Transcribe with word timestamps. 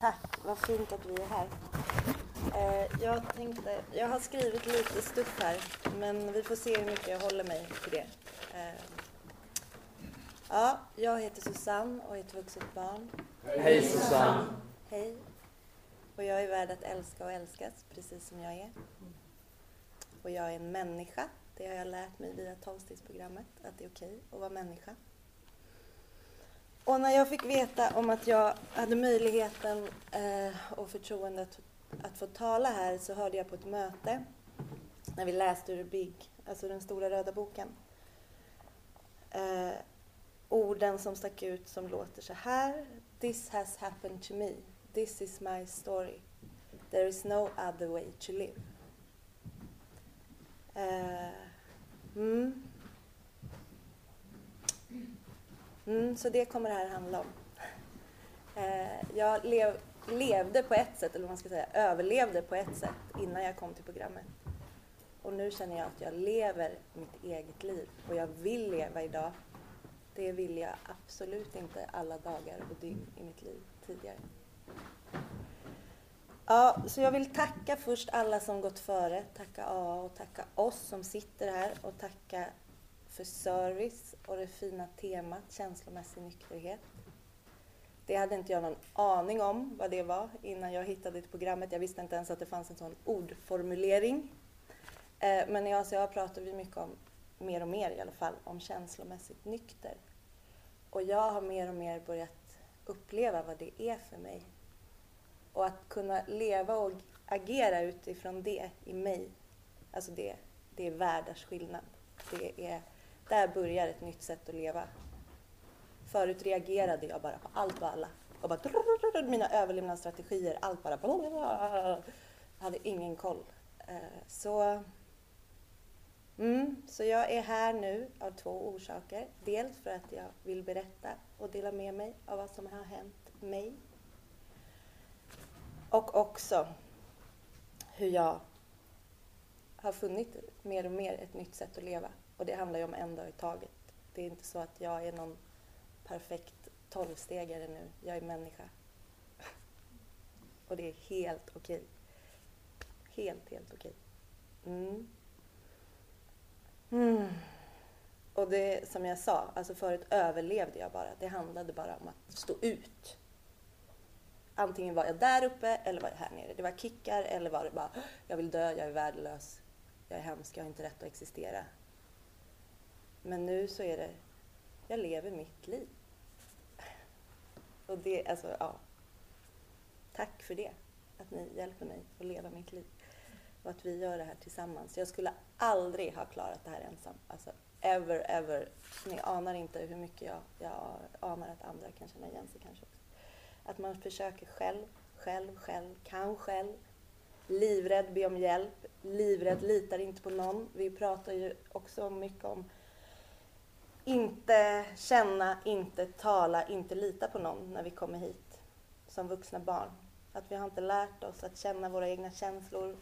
Tack, 0.00 0.38
vad 0.44 0.58
fint 0.58 0.92
att 0.92 1.06
vi 1.06 1.22
är 1.22 1.26
här. 1.26 1.48
Eh, 2.54 3.02
jag 3.02 3.34
tänkte, 3.34 3.80
jag 3.92 4.08
har 4.08 4.20
skrivit 4.20 4.66
lite 4.66 5.02
stuff 5.02 5.40
här, 5.42 5.56
men 5.98 6.32
vi 6.32 6.42
får 6.42 6.56
se 6.56 6.78
hur 6.78 6.86
mycket 6.86 7.08
jag 7.08 7.20
håller 7.20 7.44
mig 7.44 7.66
till 7.82 7.90
det. 7.90 8.06
Eh, 8.54 8.82
ja, 10.48 10.78
jag 10.96 11.20
heter 11.20 11.42
Susanne 11.42 12.02
och 12.08 12.16
är 12.16 12.20
ett 12.20 12.34
vuxet 12.34 12.74
barn. 12.74 13.10
Hej 13.44 13.82
Susanne! 13.82 14.46
Hej. 14.90 15.16
Och 16.16 16.24
jag 16.24 16.42
är 16.42 16.48
värd 16.48 16.70
att 16.70 16.82
älska 16.82 17.24
och 17.24 17.32
älskas, 17.32 17.84
precis 17.94 18.28
som 18.28 18.40
jag 18.40 18.52
är. 18.52 18.72
Och 20.22 20.30
jag 20.30 20.52
är 20.52 20.56
en 20.56 20.72
människa. 20.72 21.28
Det 21.56 21.66
har 21.66 21.74
jag 21.74 21.86
lärt 21.86 22.18
mig 22.18 22.34
via 22.34 22.54
tolvstegsprogrammet, 22.54 23.46
att 23.64 23.78
det 23.78 23.84
är 23.84 23.90
okej 23.90 24.20
att 24.32 24.40
vara 24.40 24.50
människa. 24.50 24.94
Och 26.88 27.00
när 27.00 27.10
jag 27.10 27.28
fick 27.28 27.44
veta 27.44 27.90
om 27.94 28.10
att 28.10 28.26
jag 28.26 28.54
hade 28.70 28.96
möjligheten 28.96 29.88
eh, 30.10 30.78
och 30.78 30.90
förtroendet 30.90 31.58
att 32.02 32.18
få 32.18 32.26
tala 32.26 32.68
här 32.68 32.98
så 32.98 33.14
hörde 33.14 33.36
jag 33.36 33.48
på 33.48 33.54
ett 33.54 33.66
möte 33.66 34.24
när 35.16 35.24
vi 35.24 35.32
läste 35.32 35.72
ur 35.72 35.84
Big, 35.84 36.12
alltså 36.46 36.68
den 36.68 36.80
stora 36.80 37.10
röda 37.10 37.32
boken. 37.32 37.68
Eh, 39.30 39.70
orden 40.48 40.98
som 40.98 41.16
stack 41.16 41.42
ut 41.42 41.68
som 41.68 41.88
låter 41.88 42.22
så 42.22 42.32
här. 42.32 42.86
This 43.20 43.48
has 43.48 43.76
happened 43.76 44.22
to 44.22 44.34
me. 44.34 44.52
This 44.92 45.22
is 45.22 45.40
my 45.40 45.66
story. 45.66 46.20
There 46.90 47.08
is 47.08 47.24
no 47.24 47.50
other 47.68 47.88
way 47.88 48.04
to 48.18 48.32
live. 48.32 48.60
Eh, 50.74 51.28
mm. 52.16 52.67
Mm, 55.88 56.16
så 56.16 56.28
det 56.28 56.44
kommer 56.44 56.70
det 56.70 56.76
här 56.76 56.88
handla 56.88 57.20
om. 57.20 57.26
Eh, 58.56 59.16
jag 59.16 59.44
lev, 59.44 59.76
levde 60.08 60.62
på 60.62 60.74
ett 60.74 60.98
sätt, 60.98 61.14
eller 61.14 61.22
vad 61.22 61.30
man 61.30 61.38
ska 61.38 61.48
säga, 61.48 61.66
överlevde 61.72 62.42
på 62.42 62.54
ett 62.54 62.76
sätt 62.76 63.18
innan 63.20 63.42
jag 63.42 63.56
kom 63.56 63.74
till 63.74 63.84
programmet. 63.84 64.24
Och 65.22 65.32
nu 65.32 65.50
känner 65.50 65.76
jag 65.78 65.86
att 65.86 66.00
jag 66.00 66.14
lever 66.14 66.78
mitt 66.94 67.24
eget 67.24 67.62
liv 67.62 67.88
och 68.08 68.14
jag 68.14 68.26
vill 68.26 68.70
leva 68.70 69.02
idag. 69.02 69.32
Det 70.14 70.32
ville 70.32 70.60
jag 70.60 70.74
absolut 70.84 71.56
inte 71.56 71.90
alla 71.92 72.18
dagar 72.18 72.58
och 72.70 72.76
dygn 72.80 73.06
i 73.16 73.24
mitt 73.24 73.42
liv 73.42 73.60
tidigare. 73.86 74.16
Ja, 76.46 76.82
så 76.86 77.00
jag 77.00 77.12
vill 77.12 77.32
tacka 77.32 77.76
först 77.76 78.10
alla 78.12 78.40
som 78.40 78.60
gått 78.60 78.78
före, 78.78 79.22
tacka 79.36 79.64
AA 79.64 79.94
och 79.94 80.14
tacka 80.14 80.44
oss 80.54 80.78
som 80.78 81.04
sitter 81.04 81.52
här 81.52 81.72
och 81.82 81.98
tacka 81.98 82.46
för 83.18 83.24
service 83.24 84.14
och 84.26 84.36
det 84.36 84.46
fina 84.46 84.86
temat 84.96 85.42
känslomässig 85.52 86.22
nykterhet. 86.22 86.80
Det 88.06 88.14
hade 88.16 88.34
inte 88.34 88.52
jag 88.52 88.62
någon 88.62 88.76
aning 88.92 89.40
om 89.40 89.76
vad 89.78 89.90
det 89.90 90.02
var 90.02 90.28
innan 90.42 90.72
jag 90.72 90.84
hittade 90.84 91.20
det 91.20 91.28
programmet. 91.28 91.72
Jag 91.72 91.78
visste 91.78 92.00
inte 92.00 92.16
ens 92.16 92.30
att 92.30 92.38
det 92.38 92.46
fanns 92.46 92.70
en 92.70 92.76
sån 92.76 92.96
ordformulering. 93.04 94.32
Eh, 95.18 95.48
men 95.48 95.66
i 95.66 95.74
ACA 95.74 96.06
pratar 96.06 96.42
vi 96.42 96.52
mycket 96.52 96.76
om, 96.76 96.90
mer 97.38 97.62
och 97.62 97.68
mer 97.68 97.90
i 97.90 98.00
alla 98.00 98.12
fall, 98.12 98.34
om 98.44 98.60
känslomässigt 98.60 99.44
nykter. 99.44 99.96
Och 100.90 101.02
jag 101.02 101.30
har 101.30 101.40
mer 101.40 101.68
och 101.68 101.74
mer 101.74 102.00
börjat 102.00 102.58
uppleva 102.86 103.42
vad 103.42 103.58
det 103.58 103.82
är 103.82 103.98
för 103.98 104.16
mig. 104.16 104.42
Och 105.52 105.66
att 105.66 105.88
kunna 105.88 106.22
leva 106.26 106.76
och 106.76 106.92
agera 107.26 107.82
utifrån 107.82 108.42
det 108.42 108.70
i 108.84 108.92
mig, 108.92 109.28
alltså 109.92 110.10
det, 110.10 110.36
det 110.76 110.86
är 110.86 110.90
världars 110.90 111.44
skillnad. 111.44 111.84
Det 112.30 112.66
är 112.66 112.82
där 113.28 113.48
börjar 113.48 113.88
ett 113.88 114.00
nytt 114.00 114.22
sätt 114.22 114.48
att 114.48 114.54
leva. 114.54 114.84
Förut 116.06 116.42
reagerade 116.42 117.06
jag 117.06 117.22
bara 117.22 117.38
på 117.38 117.48
allt 117.52 117.82
och 117.82 117.88
alla. 117.88 118.08
Och 118.40 118.48
bara, 118.48 119.22
mina 119.22 119.48
överlevnadsstrategier, 119.48 120.58
allt 120.60 120.82
bara... 120.82 120.98
Jag 122.58 122.64
hade 122.64 122.88
ingen 122.88 123.16
koll. 123.16 123.44
Eh, 123.78 123.96
så, 124.26 124.82
mm, 126.38 126.82
så 126.88 127.04
jag 127.04 127.32
är 127.32 127.42
här 127.42 127.72
nu 127.72 128.08
av 128.18 128.30
två 128.30 128.68
orsaker. 128.68 129.28
Dels 129.44 129.78
för 129.78 129.90
att 129.90 130.12
jag 130.12 130.26
vill 130.44 130.62
berätta 130.62 131.08
och 131.38 131.50
dela 131.50 131.72
med 131.72 131.94
mig 131.94 132.14
av 132.26 132.38
vad 132.38 132.50
som 132.50 132.66
har 132.66 132.84
hänt 132.84 133.40
mig. 133.40 133.72
Och 135.90 136.16
också 136.16 136.68
hur 137.94 138.08
jag 138.08 138.40
har 139.76 139.92
funnit 139.92 140.36
mer 140.62 140.86
och 140.86 140.92
mer 140.92 141.12
ett 141.12 141.34
nytt 141.34 141.54
sätt 141.54 141.78
att 141.78 141.84
leva. 141.84 142.08
Och 142.38 142.46
det 142.46 142.54
handlar 142.54 142.78
ju 142.78 142.84
om 142.84 142.94
en 142.94 143.16
dag 143.16 143.28
i 143.28 143.32
taget. 143.32 143.70
Det 144.14 144.22
är 144.22 144.26
inte 144.26 144.44
så 144.44 144.58
att 144.58 144.80
jag 144.80 145.06
är 145.06 145.12
någon 145.12 145.36
perfekt 146.04 146.68
tolvstegare 146.90 147.68
nu. 147.68 147.88
Jag 148.00 148.16
är 148.16 148.20
människa. 148.20 148.64
Och 150.68 150.76
det 150.76 150.88
är 150.88 150.92
helt 150.92 151.56
okej. 151.56 151.82
Helt, 153.10 153.50
helt 153.50 153.74
okej. 153.74 153.92
Mm. 154.66 155.08
Mm. 156.90 157.28
Och 158.34 158.50
det 158.50 158.88
som 158.88 159.04
jag 159.04 159.18
sa, 159.18 159.50
alltså 159.54 159.74
förut 159.74 160.06
överlevde 160.10 160.78
jag 160.78 160.92
bara. 160.92 161.08
Det 161.20 161.26
handlade 161.26 161.72
bara 161.72 161.96
om 161.96 162.08
att 162.08 162.38
stå 162.38 162.54
ut. 162.60 163.18
Antingen 164.54 164.94
var 164.94 165.04
jag 165.04 165.16
där 165.16 165.44
uppe 165.44 165.68
eller 165.68 166.00
var 166.00 166.08
jag 166.08 166.16
här 166.16 166.30
nere. 166.30 166.54
Det 166.56 166.62
var 166.62 166.76
kickar 166.76 167.22
eller 167.22 167.50
var 167.50 167.64
det 167.64 167.70
bara, 167.70 167.90
jag 168.26 168.36
vill 168.36 168.50
dö, 168.50 168.72
jag 168.72 168.86
är 168.86 168.90
värdelös, 168.90 169.60
jag 170.08 170.18
är 170.18 170.22
hemsk, 170.22 170.56
jag 170.56 170.62
har 170.62 170.68
inte 170.68 170.82
rätt 170.82 171.02
att 171.02 171.08
existera. 171.08 171.64
Men 173.22 173.46
nu 173.46 173.68
så 173.68 173.82
är 173.82 173.96
det, 173.96 174.10
jag 174.88 175.00
lever 175.00 175.30
mitt 175.30 175.66
liv. 175.66 175.88
Och 177.86 177.98
det, 177.98 178.26
alltså 178.26 178.56
ja. 178.60 178.76
Tack 180.12 180.42
för 180.42 180.54
det, 180.54 180.70
att 181.18 181.30
ni 181.30 181.48
hjälper 181.56 181.86
mig 181.86 182.00
att 182.18 182.26
leva 182.26 182.50
mitt 182.50 182.72
liv. 182.72 182.84
Och 183.62 183.70
att 183.70 183.86
vi 183.86 183.98
gör 183.98 184.18
det 184.18 184.24
här 184.24 184.36
tillsammans. 184.40 184.98
Jag 184.98 185.08
skulle 185.08 185.32
aldrig 185.56 186.14
ha 186.14 186.24
klarat 186.24 186.64
det 186.64 186.70
här 186.70 186.80
ensam. 186.80 187.14
Alltså 187.28 187.50
ever, 187.80 188.30
ever. 188.30 188.68
Ni 189.06 189.18
anar 189.22 189.54
inte 189.54 189.78
hur 189.78 189.96
mycket 189.96 190.22
jag, 190.22 190.40
jag 190.58 190.98
anar 191.20 191.48
att 191.48 191.68
andra 191.68 191.90
kan 191.98 192.08
känna 192.08 192.28
igen 192.28 192.48
sig 192.48 192.60
kanske 192.60 192.84
också. 192.84 192.98
Att 193.64 193.78
man 193.78 194.00
försöker 194.00 194.46
själv, 194.46 194.84
själv, 195.16 195.56
själv, 195.56 195.94
kan 196.04 196.36
själv. 196.36 196.72
Livrädd, 197.46 198.12
be 198.12 198.26
om 198.26 198.36
hjälp. 198.36 198.86
Livrädd, 199.02 199.62
litar 199.62 199.98
inte 199.98 200.22
på 200.22 200.30
någon. 200.30 200.68
Vi 200.74 200.90
pratar 200.90 201.32
ju 201.32 201.54
också 201.72 202.10
mycket 202.10 202.44
om 202.44 202.64
inte 204.08 204.84
känna, 204.96 205.58
inte 205.64 206.06
tala, 206.06 206.66
inte 206.66 206.94
lita 206.94 207.28
på 207.28 207.38
någon 207.38 207.72
när 207.72 207.82
vi 207.82 207.90
kommer 207.90 208.18
hit 208.18 208.60
som 209.08 209.28
vuxna 209.28 209.58
barn. 209.58 209.90
Att 210.32 210.44
vi 210.48 210.56
har 210.56 210.64
inte 210.64 210.80
lärt 210.80 211.24
oss 211.24 211.44
att 211.44 211.58
känna 211.58 211.88
våra 211.88 212.08
egna 212.08 212.30
känslor. 212.30 212.96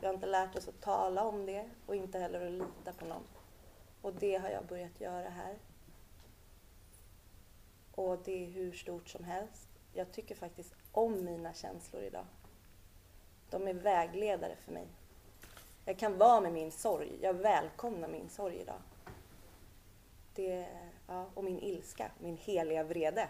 Vi 0.00 0.06
har 0.06 0.14
inte 0.14 0.26
lärt 0.26 0.56
oss 0.56 0.68
att 0.68 0.80
tala 0.80 1.24
om 1.24 1.46
det 1.46 1.70
och 1.86 1.96
inte 1.96 2.18
heller 2.18 2.46
att 2.46 2.52
lita 2.52 2.92
på 2.98 3.04
någon. 3.04 3.22
Och 4.02 4.14
det 4.14 4.36
har 4.36 4.48
jag 4.48 4.66
börjat 4.66 5.00
göra 5.00 5.28
här. 5.28 5.58
Och 7.94 8.18
det 8.24 8.44
är 8.44 8.50
hur 8.50 8.72
stort 8.72 9.08
som 9.08 9.24
helst. 9.24 9.68
Jag 9.92 10.12
tycker 10.12 10.34
faktiskt 10.34 10.74
om 10.92 11.24
mina 11.24 11.54
känslor 11.54 12.02
idag. 12.02 12.26
De 13.50 13.68
är 13.68 13.74
vägledare 13.74 14.56
för 14.56 14.72
mig. 14.72 14.86
Jag 15.84 15.98
kan 15.98 16.18
vara 16.18 16.40
med 16.40 16.52
min 16.52 16.72
sorg. 16.72 17.18
Jag 17.22 17.34
välkomnar 17.34 18.08
min 18.08 18.28
sorg 18.28 18.56
idag 18.56 18.80
det, 20.34 20.66
ja, 21.06 21.26
och 21.34 21.44
min 21.44 21.58
ilska, 21.58 22.10
min 22.18 22.36
heliga 22.36 22.84
vrede. 22.84 23.28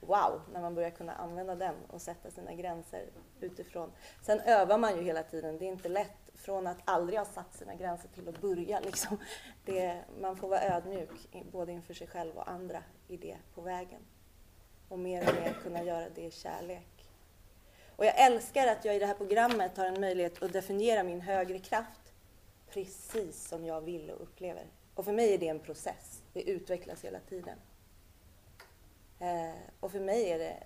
Wow, 0.00 0.40
när 0.52 0.60
man 0.60 0.74
börjar 0.74 0.90
kunna 0.90 1.12
använda 1.12 1.54
den 1.54 1.74
och 1.88 2.02
sätta 2.02 2.30
sina 2.30 2.54
gränser 2.54 3.06
utifrån. 3.40 3.92
Sen 4.22 4.40
övar 4.40 4.78
man 4.78 4.96
ju 4.96 5.02
hela 5.02 5.22
tiden. 5.22 5.58
Det 5.58 5.64
är 5.64 5.72
inte 5.72 5.88
lätt 5.88 6.30
från 6.34 6.66
att 6.66 6.78
aldrig 6.84 7.18
ha 7.18 7.26
satt 7.26 7.54
sina 7.54 7.74
gränser 7.74 8.08
till 8.08 8.28
att 8.28 8.40
börja. 8.40 8.80
Liksom. 8.80 9.16
Det, 9.64 10.00
man 10.20 10.36
får 10.36 10.48
vara 10.48 10.62
ödmjuk 10.62 11.10
både 11.52 11.72
inför 11.72 11.94
sig 11.94 12.06
själv 12.06 12.36
och 12.36 12.50
andra 12.50 12.82
i 13.08 13.16
det 13.16 13.36
på 13.54 13.60
vägen. 13.60 14.00
Och 14.88 14.98
mer 14.98 15.28
och 15.28 15.34
mer 15.34 15.56
kunna 15.62 15.84
göra 15.84 16.08
det 16.14 16.22
i 16.22 16.30
kärlek. 16.30 17.10
Och 17.96 18.06
jag 18.06 18.18
älskar 18.18 18.66
att 18.66 18.84
jag 18.84 18.96
i 18.96 18.98
det 18.98 19.06
här 19.06 19.14
programmet 19.14 19.76
har 19.76 19.86
en 19.86 20.00
möjlighet 20.00 20.42
att 20.42 20.52
definiera 20.52 21.02
min 21.02 21.20
högre 21.20 21.58
kraft 21.58 22.12
precis 22.70 23.48
som 23.48 23.64
jag 23.64 23.80
vill 23.80 24.10
och 24.10 24.22
upplever. 24.22 24.66
Och 24.94 25.04
för 25.04 25.12
mig 25.12 25.34
är 25.34 25.38
det 25.38 25.48
en 25.48 25.60
process. 25.60 26.19
Det 26.32 26.42
utvecklas 26.42 27.04
hela 27.04 27.20
tiden. 27.20 27.58
Eh, 29.18 29.60
och 29.80 29.92
för 29.92 30.00
mig 30.00 30.30
är 30.30 30.38
det... 30.38 30.62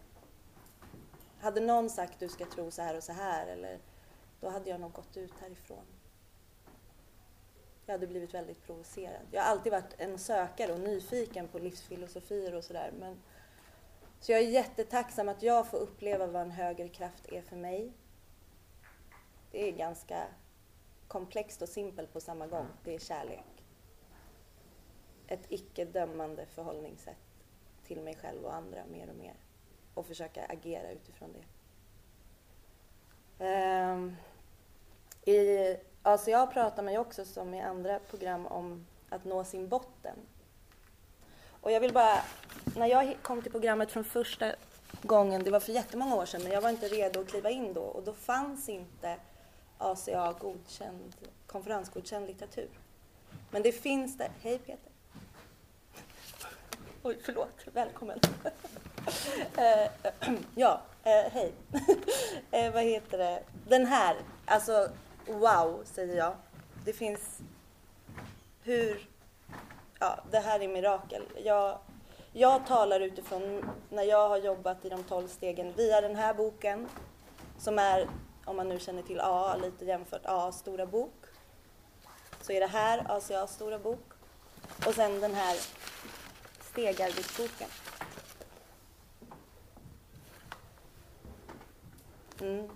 Hade 1.40 1.61
någon 1.61 1.90
sagt 1.90 2.20
du 2.20 2.28
ska 2.28 2.46
tro 2.46 2.70
så 2.70 2.82
här 2.82 2.96
och 2.96 3.02
så 3.02 3.12
här, 3.12 3.46
eller, 3.46 3.78
då 4.40 4.49
hade 4.49 4.70
jag 4.70 4.81
nog 4.81 4.93
gått 4.93 5.16
ut 5.16 5.32
härifrån. 5.40 5.84
Jag 7.87 7.94
hade 7.94 8.06
blivit 8.06 8.34
väldigt 8.34 8.62
provocerad. 8.66 9.26
Jag 9.31 9.43
har 9.43 9.50
alltid 9.50 9.72
varit 9.72 9.94
en 9.99 10.19
sökare 10.19 10.72
och 10.72 10.81
nyfiken 10.81 11.49
på 11.49 11.58
livsfilosofier 11.58 12.55
och 12.55 12.64
sådär. 12.64 12.93
Men, 12.99 13.22
så 14.20 14.32
jag 14.32 14.40
är 14.40 14.49
jättetacksam 14.49 15.28
att 15.28 15.43
jag 15.43 15.67
får 15.67 15.78
uppleva 15.78 16.26
vad 16.26 16.43
en 16.43 16.50
högre 16.50 16.88
kraft 16.88 17.26
är 17.28 17.43
för 17.43 17.56
mig. 17.56 17.93
Det 19.50 19.69
är 19.69 19.72
ganska 19.72 20.26
komplext 21.08 21.62
och 21.62 21.69
simpelt 21.69 22.12
på 22.12 22.20
samma 22.20 22.46
gång. 22.46 22.67
Det 22.84 22.94
är 22.94 22.99
kärlek 22.99 23.53
ett 25.28 25.46
icke-dömande 25.48 26.46
förhållningssätt 26.46 27.16
till 27.86 28.00
mig 28.00 28.16
själv 28.22 28.44
och 28.44 28.54
andra 28.54 28.84
mer 28.92 29.10
och 29.10 29.16
mer 29.16 29.34
och 29.94 30.06
försöka 30.06 30.44
agera 30.44 30.90
utifrån 30.90 31.32
det. 31.32 31.44
Um, 33.44 34.16
I 35.24 35.76
alltså 36.02 36.30
ACA 36.30 36.52
pratar 36.52 36.82
man 36.82 36.92
ju 36.92 36.98
också 36.98 37.24
som 37.24 37.54
i 37.54 37.60
andra 37.60 37.98
program 37.98 38.46
om 38.46 38.86
att 39.08 39.24
nå 39.24 39.44
sin 39.44 39.68
botten. 39.68 40.16
Och 41.60 41.72
jag 41.72 41.80
vill 41.80 41.92
bara, 41.92 42.18
när 42.76 42.86
jag 42.86 43.16
kom 43.22 43.42
till 43.42 43.52
programmet 43.52 43.92
från 43.92 44.04
första 44.04 44.52
gången, 45.02 45.42
det 45.44 45.50
var 45.50 45.60
för 45.60 45.72
jättemånga 45.72 46.14
år 46.14 46.26
sedan, 46.26 46.42
men 46.42 46.52
jag 46.52 46.60
var 46.60 46.70
inte 46.70 46.88
redo 46.88 47.20
att 47.20 47.28
kliva 47.28 47.50
in 47.50 47.72
då 47.72 47.80
och 47.80 48.02
då 48.02 48.12
fanns 48.12 48.68
inte 48.68 49.16
ACA 49.78 50.32
godkänd, 50.40 51.16
konferensgodkänd 51.46 52.26
litteratur. 52.26 52.68
Men 53.50 53.62
det 53.62 53.72
finns 53.72 54.18
det. 54.18 54.30
Hej 54.42 54.58
Peter! 54.58 54.94
Oj, 57.06 57.18
förlåt. 57.22 57.66
Välkommen. 57.72 58.20
Eh, 59.56 59.90
ja, 60.54 60.80
eh, 61.02 61.32
hej. 61.32 61.52
Eh, 62.50 62.72
vad 62.72 62.82
heter 62.82 63.18
det? 63.18 63.42
Den 63.68 63.86
här, 63.86 64.16
alltså 64.46 64.88
wow, 65.26 65.82
säger 65.84 66.16
jag. 66.16 66.36
Det 66.84 66.92
finns 66.92 67.38
hur... 68.62 69.08
Ja, 69.98 70.18
det 70.30 70.38
här 70.38 70.60
är 70.60 70.68
mirakel. 70.68 71.22
Jag, 71.44 71.78
jag 72.32 72.66
talar 72.66 73.00
utifrån 73.00 73.70
när 73.90 74.02
jag 74.02 74.28
har 74.28 74.38
jobbat 74.38 74.84
i 74.84 74.88
de 74.88 75.02
tolv 75.02 75.28
stegen 75.28 75.72
via 75.72 76.00
den 76.00 76.16
här 76.16 76.34
boken 76.34 76.88
som 77.58 77.78
är, 77.78 78.08
om 78.44 78.56
man 78.56 78.68
nu 78.68 78.78
känner 78.78 79.02
till 79.02 79.20
A 79.20 79.56
lite 79.62 79.84
jämfört 79.84 80.26
AA 80.26 80.52
stora 80.52 80.86
bok. 80.86 81.24
Så 82.40 82.52
är 82.52 82.60
det 82.60 82.66
här 82.66 83.06
ACA 83.08 83.46
stora 83.46 83.78
bok. 83.78 84.12
Och 84.86 84.94
sen 84.94 85.20
den 85.20 85.34
här 85.34 85.56
Stegarviksboken. 86.74 87.68
Mm. 92.40 92.68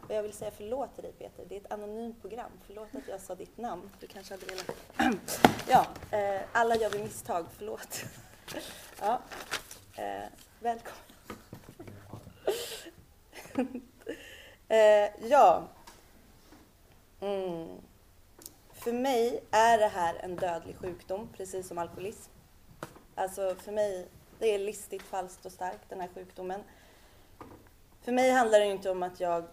Och 0.00 0.14
jag 0.14 0.22
vill 0.22 0.32
säga 0.32 0.50
förlåt 0.56 0.94
till 0.94 1.02
dig 1.02 1.12
Peter, 1.12 1.44
det 1.48 1.56
är 1.56 1.60
ett 1.60 1.72
anonymt 1.72 2.20
program. 2.20 2.50
Förlåt 2.66 2.94
att 2.94 3.08
jag 3.08 3.20
sa 3.20 3.34
ditt 3.34 3.58
namn. 3.58 3.90
Du 4.00 4.06
kanske 4.06 4.34
hade 4.34 4.46
velat... 4.46 4.70
ja, 5.68 5.86
eh, 6.18 6.40
alla 6.52 6.76
gör 6.76 6.90
vi 6.90 7.02
misstag, 7.02 7.46
förlåt. 7.56 8.04
ja, 9.00 9.20
eh, 9.96 10.28
välkommen. 10.60 11.00
eh, 14.68 15.28
ja. 15.28 15.68
Mm. 17.20 17.80
För 18.72 18.92
mig 18.92 19.44
är 19.50 19.78
det 19.78 19.88
här 19.88 20.14
en 20.14 20.36
dödlig 20.36 20.76
sjukdom, 20.76 21.28
precis 21.36 21.68
som 21.68 21.78
alkoholism. 21.78 22.35
Alltså 23.18 23.54
för 23.54 23.72
mig, 23.72 24.08
det 24.38 24.54
är 24.54 24.58
listigt, 24.58 25.02
falskt 25.02 25.46
och 25.46 25.52
starkt, 25.52 25.88
den 25.88 26.00
här 26.00 26.08
sjukdomen. 26.14 26.60
För 28.00 28.12
mig 28.12 28.30
handlar 28.30 28.58
det 28.58 28.66
inte 28.66 28.90
om 28.90 29.02
att 29.02 29.20
jag, 29.20 29.44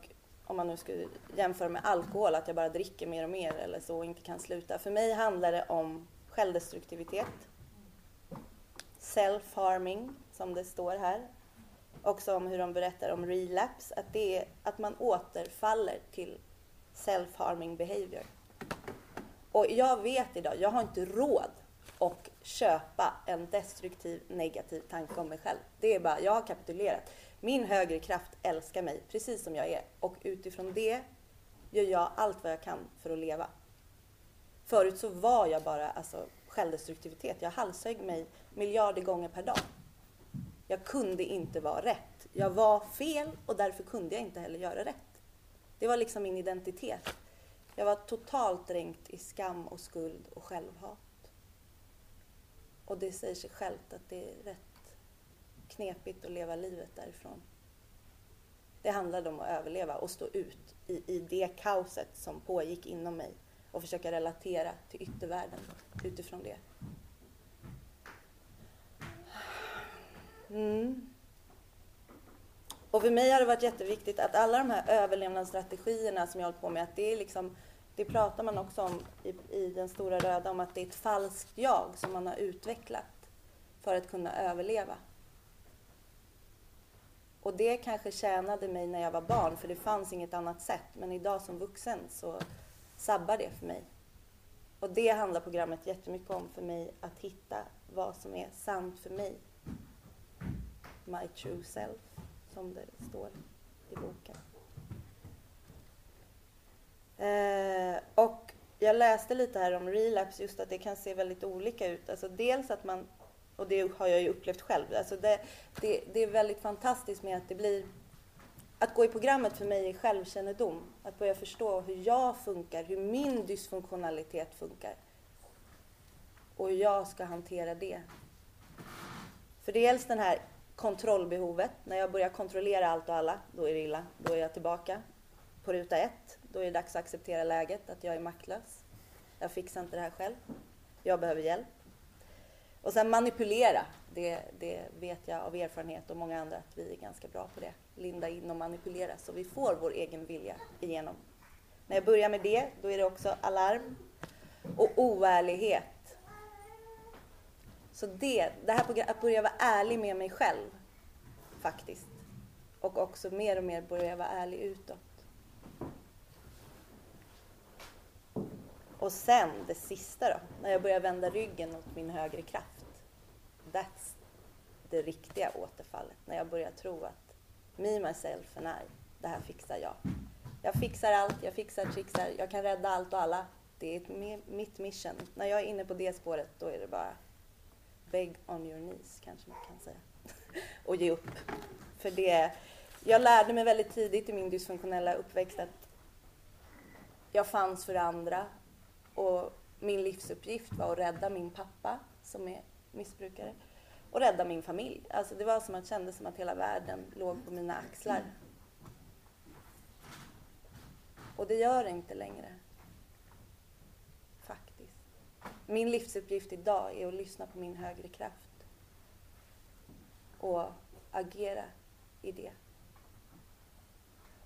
om 0.45 0.57
man 0.57 0.67
nu 0.67 0.77
skulle 0.77 1.07
jämföra 1.35 1.69
med 1.69 1.85
alkohol, 1.85 2.35
att 2.35 2.47
jag 2.47 2.55
bara 2.55 2.69
dricker 2.69 3.07
mer 3.07 3.23
och 3.23 3.29
mer 3.29 3.53
eller 3.53 3.79
så 3.79 3.97
och 3.97 4.05
inte 4.05 4.21
kan 4.21 4.39
sluta. 4.39 4.79
För 4.79 4.91
mig 4.91 5.13
handlar 5.13 5.51
det 5.51 5.65
om 5.69 6.07
självdestruktivitet. 6.29 7.47
Self-harming, 8.99 10.09
som 10.31 10.53
det 10.53 10.63
står 10.63 10.97
här. 10.97 11.27
Också 12.01 12.35
om 12.35 12.47
hur 12.47 12.57
de 12.57 12.73
berättar 12.73 13.09
om 13.09 13.25
relapse, 13.25 13.95
att 13.95 14.13
det 14.13 14.37
är 14.37 14.45
att 14.63 14.77
man 14.77 14.95
återfaller 14.99 15.99
till 16.11 16.39
self-harming 16.93 17.77
behavior. 17.77 18.23
Och 19.51 19.65
jag 19.69 20.01
vet 20.01 20.27
idag, 20.33 20.53
jag 20.59 20.69
har 20.69 20.81
inte 20.81 21.05
råd 21.05 21.51
och 22.03 22.29
köpa 22.41 23.13
en 23.25 23.47
destruktiv 23.51 24.21
negativ 24.27 24.81
tanke 24.89 25.19
om 25.21 25.27
mig 25.27 25.37
själv. 25.37 25.57
Det 25.79 25.95
är 25.95 25.99
bara, 25.99 26.19
jag 26.19 26.31
har 26.31 26.47
kapitulerat. 26.47 27.01
Min 27.39 27.63
högre 27.63 27.99
kraft 27.99 28.37
älskar 28.41 28.81
mig 28.81 29.03
precis 29.09 29.43
som 29.43 29.55
jag 29.55 29.67
är 29.67 29.81
och 29.99 30.15
utifrån 30.21 30.73
det 30.73 31.01
gör 31.71 31.83
jag 31.83 32.11
allt 32.15 32.43
vad 32.43 32.51
jag 32.51 32.61
kan 32.61 32.79
för 33.01 33.09
att 33.09 33.17
leva. 33.19 33.47
Förut 34.65 34.99
så 34.99 35.09
var 35.09 35.47
jag 35.47 35.63
bara 35.63 35.89
alltså, 35.89 36.25
självdestruktivitet. 36.47 37.37
Jag 37.39 37.51
halshögg 37.51 38.01
mig 38.01 38.25
miljarder 38.53 39.01
gånger 39.01 39.29
per 39.29 39.43
dag. 39.43 39.59
Jag 40.67 40.83
kunde 40.83 41.23
inte 41.23 41.59
vara 41.59 41.81
rätt. 41.81 42.27
Jag 42.33 42.49
var 42.49 42.79
fel 42.79 43.29
och 43.45 43.55
därför 43.55 43.83
kunde 43.83 44.15
jag 44.15 44.23
inte 44.23 44.39
heller 44.39 44.59
göra 44.59 44.85
rätt. 44.85 44.95
Det 45.79 45.87
var 45.87 45.97
liksom 45.97 46.23
min 46.23 46.37
identitet. 46.37 47.09
Jag 47.75 47.85
var 47.85 47.95
totalt 47.95 48.67
dränkt 48.67 49.09
i 49.09 49.17
skam 49.17 49.67
och 49.67 49.79
skuld 49.79 50.27
och 50.33 50.43
självhat. 50.43 51.12
Och 52.85 52.97
det 52.97 53.11
säger 53.11 53.35
sig 53.35 53.49
självt 53.49 53.93
att 53.93 54.09
det 54.09 54.29
är 54.29 54.43
rätt 54.43 54.57
knepigt 55.67 56.25
att 56.25 56.31
leva 56.31 56.55
livet 56.55 56.89
därifrån. 56.95 57.41
Det 58.81 58.89
handlade 58.89 59.29
om 59.29 59.39
att 59.39 59.49
överleva 59.49 59.95
och 59.95 60.09
stå 60.09 60.27
ut 60.27 60.75
i, 60.87 61.03
i 61.07 61.19
det 61.19 61.47
kaoset 61.47 62.07
som 62.13 62.41
pågick 62.41 62.85
inom 62.85 63.17
mig 63.17 63.33
och 63.71 63.81
försöka 63.81 64.11
relatera 64.11 64.71
till 64.89 65.01
yttervärlden 65.01 65.59
utifrån 66.03 66.43
det. 66.43 66.57
Mm. 70.49 71.13
Och 72.91 73.01
för 73.01 73.11
mig 73.11 73.31
har 73.31 73.39
det 73.39 73.45
varit 73.45 73.63
jätteviktigt 73.63 74.19
att 74.19 74.35
alla 74.35 74.57
de 74.57 74.69
här 74.69 74.83
överlevnadsstrategierna 74.87 76.27
som 76.27 76.39
jag 76.41 76.47
hållit 76.47 76.61
på 76.61 76.69
med, 76.69 76.83
att 76.83 76.95
det 76.95 77.13
är 77.13 77.17
liksom 77.17 77.55
det 77.95 78.05
pratar 78.05 78.43
man 78.43 78.57
också 78.57 78.81
om 78.81 78.99
i, 79.23 79.55
i 79.55 79.69
den 79.69 79.89
stora 79.89 80.19
röda, 80.19 80.51
om 80.51 80.59
att 80.59 80.75
det 80.75 80.81
är 80.81 80.87
ett 80.87 80.95
falskt 80.95 81.51
jag 81.55 81.91
som 81.95 82.13
man 82.13 82.27
har 82.27 82.35
utvecklat 82.35 83.29
för 83.81 83.95
att 83.95 84.09
kunna 84.09 84.35
överleva. 84.35 84.95
Och 87.41 87.57
det 87.57 87.77
kanske 87.77 88.11
tjänade 88.11 88.67
mig 88.67 88.87
när 88.87 89.01
jag 89.01 89.11
var 89.11 89.21
barn, 89.21 89.57
för 89.57 89.67
det 89.67 89.75
fanns 89.75 90.13
inget 90.13 90.33
annat 90.33 90.61
sätt. 90.61 90.81
Men 90.93 91.11
idag 91.11 91.41
som 91.41 91.59
vuxen 91.59 91.99
så 92.09 92.39
sabbar 92.97 93.37
det 93.37 93.49
för 93.59 93.65
mig. 93.65 93.83
Och 94.79 94.89
det 94.89 95.09
handlar 95.09 95.41
programmet 95.41 95.87
jättemycket 95.87 96.29
om 96.29 96.49
för 96.55 96.61
mig, 96.61 96.93
att 97.01 97.19
hitta 97.19 97.57
vad 97.93 98.15
som 98.15 98.35
är 98.35 98.49
sant 98.53 98.99
för 98.99 99.09
mig. 99.09 99.37
My 101.05 101.27
true 101.27 101.63
self, 101.63 102.01
som 102.53 102.73
det 102.73 103.05
står 103.09 103.29
i 103.89 103.95
boken. 103.95 104.52
Eh, 107.17 107.95
och 108.15 108.51
jag 108.79 108.95
läste 108.95 109.35
lite 109.35 109.59
här 109.59 109.73
om 109.73 109.89
relapse, 109.89 110.43
just 110.43 110.59
att 110.59 110.69
det 110.69 110.77
kan 110.77 110.95
se 110.95 111.13
väldigt 111.13 111.43
olika 111.43 111.87
ut. 111.87 112.09
Alltså 112.09 112.27
dels 112.27 112.71
att 112.71 112.83
man, 112.83 113.07
och 113.55 113.67
det 113.67 113.91
har 113.97 114.07
jag 114.07 114.21
ju 114.21 114.29
upplevt 114.29 114.61
själv, 114.61 114.85
alltså 114.97 115.17
det, 115.17 115.39
det, 115.81 116.03
det 116.13 116.23
är 116.23 116.27
väldigt 116.27 116.61
fantastiskt 116.61 117.23
med 117.23 117.37
att 117.37 117.49
det 117.49 117.55
blir 117.55 117.83
att 118.83 118.93
gå 118.93 119.05
i 119.05 119.07
programmet 119.07 119.57
för 119.57 119.65
mig 119.65 119.89
är 119.89 119.93
självkännedom. 119.93 120.81
Att 121.03 121.19
börja 121.19 121.35
förstå 121.35 121.81
hur 121.81 121.95
jag 121.95 122.37
funkar, 122.37 122.83
hur 122.83 122.97
min 122.97 123.45
dysfunktionalitet 123.45 124.53
funkar. 124.59 124.95
Och 126.57 126.69
hur 126.69 126.75
jag 126.75 127.07
ska 127.07 127.23
hantera 127.23 127.75
det. 127.75 128.01
För 129.65 129.71
dels 129.71 130.05
den 130.05 130.19
här 130.19 130.39
kontrollbehovet. 130.75 131.71
När 131.83 131.97
jag 131.97 132.11
börjar 132.11 132.29
kontrollera 132.29 132.87
allt 132.87 133.09
och 133.09 133.15
alla, 133.15 133.39
då 133.51 133.69
är 133.69 133.73
det 133.73 133.79
illa. 133.79 134.05
Då 134.17 134.33
är 134.33 134.37
jag 134.37 134.53
tillbaka 134.53 135.01
på 135.63 135.73
ruta 135.73 135.97
ett. 135.97 136.37
Då 136.53 136.59
är 136.59 136.65
det 136.65 136.71
dags 136.71 136.95
att 136.95 136.99
acceptera 136.99 137.43
läget, 137.43 137.89
att 137.89 138.03
jag 138.03 138.15
är 138.15 138.19
maktlös. 138.19 138.83
Jag 139.39 139.51
fixar 139.51 139.81
inte 139.81 139.95
det 139.95 140.01
här 140.01 140.09
själv. 140.09 140.35
Jag 141.03 141.19
behöver 141.19 141.41
hjälp. 141.41 141.67
Och 142.81 142.93
sen 142.93 143.09
manipulera. 143.09 143.85
Det, 144.13 144.39
det 144.59 144.81
vet 144.99 145.19
jag 145.25 145.41
av 145.41 145.55
erfarenhet 145.55 146.09
och 146.09 146.17
många 146.17 146.41
andra 146.41 146.57
att 146.57 146.77
vi 146.77 146.93
är 146.93 146.97
ganska 146.97 147.27
bra 147.27 147.49
på 147.53 147.59
det. 147.59 147.73
Linda 147.95 148.29
in 148.29 148.49
och 148.49 148.55
manipulera 148.55 149.17
så 149.17 149.31
vi 149.31 149.43
får 149.43 149.77
vår 149.81 149.91
egen 149.91 150.25
vilja 150.25 150.55
igenom. 150.79 151.15
När 151.87 151.95
jag 151.95 152.05
börjar 152.05 152.29
med 152.29 152.41
det, 152.41 152.67
då 152.81 152.91
är 152.91 152.97
det 152.97 153.03
också 153.03 153.35
alarm 153.41 153.95
och 154.77 154.91
oärlighet. 154.95 156.17
Så 157.93 158.07
det, 158.07 158.49
det 158.65 158.71
här 158.71 159.09
att 159.09 159.21
börja 159.21 159.41
vara 159.41 159.53
ärlig 159.59 159.99
med 159.99 160.15
mig 160.15 160.29
själv 160.29 160.69
faktiskt. 161.61 162.07
Och 162.79 162.97
också 162.97 163.29
mer 163.29 163.57
och 163.57 163.63
mer 163.63 163.81
börja 163.81 164.15
vara 164.15 164.27
ärlig 164.27 164.59
utåt. 164.59 165.12
Och 169.03 169.11
sen 169.11 169.49
det 169.67 169.75
sista 169.75 170.29
då, 170.29 170.39
när 170.61 170.71
jag 170.71 170.81
börjar 170.81 170.99
vända 170.99 171.29
ryggen 171.29 171.75
åt 171.75 171.95
min 171.95 172.09
högre 172.09 172.41
kraft. 172.41 172.85
That's 173.71 174.15
det 174.89 175.01
riktiga 175.01 175.51
återfallet. 175.55 176.17
När 176.25 176.35
jag 176.35 176.47
börjar 176.47 176.71
tro 176.71 177.03
att 177.03 177.35
me, 177.75 177.99
myself 177.99 178.57
and 178.57 178.67
I, 178.67 178.89
det 179.19 179.27
här 179.27 179.41
fixar 179.41 179.77
jag. 179.77 179.93
Jag 180.61 180.73
fixar 180.73 181.11
allt, 181.11 181.35
jag 181.41 181.53
fixar, 181.53 181.85
trixar, 181.85 182.29
jag 182.37 182.51
kan 182.51 182.63
rädda 182.63 182.89
allt 182.89 183.13
och 183.13 183.21
alla. 183.21 183.45
Det 183.79 183.95
är 183.95 184.39
mitt 184.51 184.79
mission. 184.79 185.15
När 185.35 185.45
jag 185.45 185.59
är 185.59 185.65
inne 185.65 185.85
på 185.85 185.93
det 185.93 186.15
spåret, 186.15 186.49
då 186.59 186.67
är 186.67 186.79
det 186.79 186.87
bara 186.87 187.13
beg 188.11 188.35
on 188.45 188.65
your 188.65 188.79
knees, 188.79 189.19
kanske 189.23 189.49
man 189.49 189.59
kan 189.67 189.79
säga. 189.79 189.97
och 190.85 190.95
ge 190.95 191.11
upp. 191.11 191.29
För 191.99 192.11
det, 192.11 192.51
jag 193.03 193.21
lärde 193.21 193.53
mig 193.53 193.63
väldigt 193.63 193.93
tidigt 193.93 194.29
i 194.29 194.33
min 194.33 194.49
dysfunktionella 194.49 195.13
uppväxt 195.13 195.59
att 195.59 195.89
jag 197.31 197.47
fanns 197.47 197.85
för 197.85 197.95
andra 197.95 198.45
och 199.15 199.59
min 199.79 200.01
livsuppgift 200.01 200.73
var 200.73 200.91
att 200.91 200.99
rädda 200.99 201.29
min 201.29 201.49
pappa 201.49 201.99
som 202.21 202.47
är 202.47 202.61
missbrukare 202.91 203.53
och 204.11 204.19
rädda 204.19 204.45
min 204.45 204.63
familj. 204.63 205.03
Alltså 205.09 205.35
det 205.35 205.45
var 205.45 205.59
som 205.59 205.75
att 205.75 205.83
det 205.83 205.89
kändes 205.89 206.17
som 206.17 206.25
att 206.25 206.37
hela 206.37 206.55
världen 206.55 206.99
låg 207.15 207.45
på 207.45 207.51
mina 207.51 207.75
axlar. 207.75 208.23
Och 211.35 211.47
det 211.47 211.55
gör 211.55 211.83
det 211.83 211.89
inte 211.89 212.13
längre. 212.13 212.55
Faktiskt. 214.41 214.93
Min 215.65 215.91
livsuppgift 215.91 216.53
idag 216.53 216.97
är 216.97 217.07
att 217.07 217.13
lyssna 217.13 217.45
på 217.47 217.57
min 217.57 217.75
högre 217.75 218.07
kraft. 218.07 218.65
Och 220.37 220.71
agera 221.11 221.65
i 222.21 222.31
det. 222.31 222.51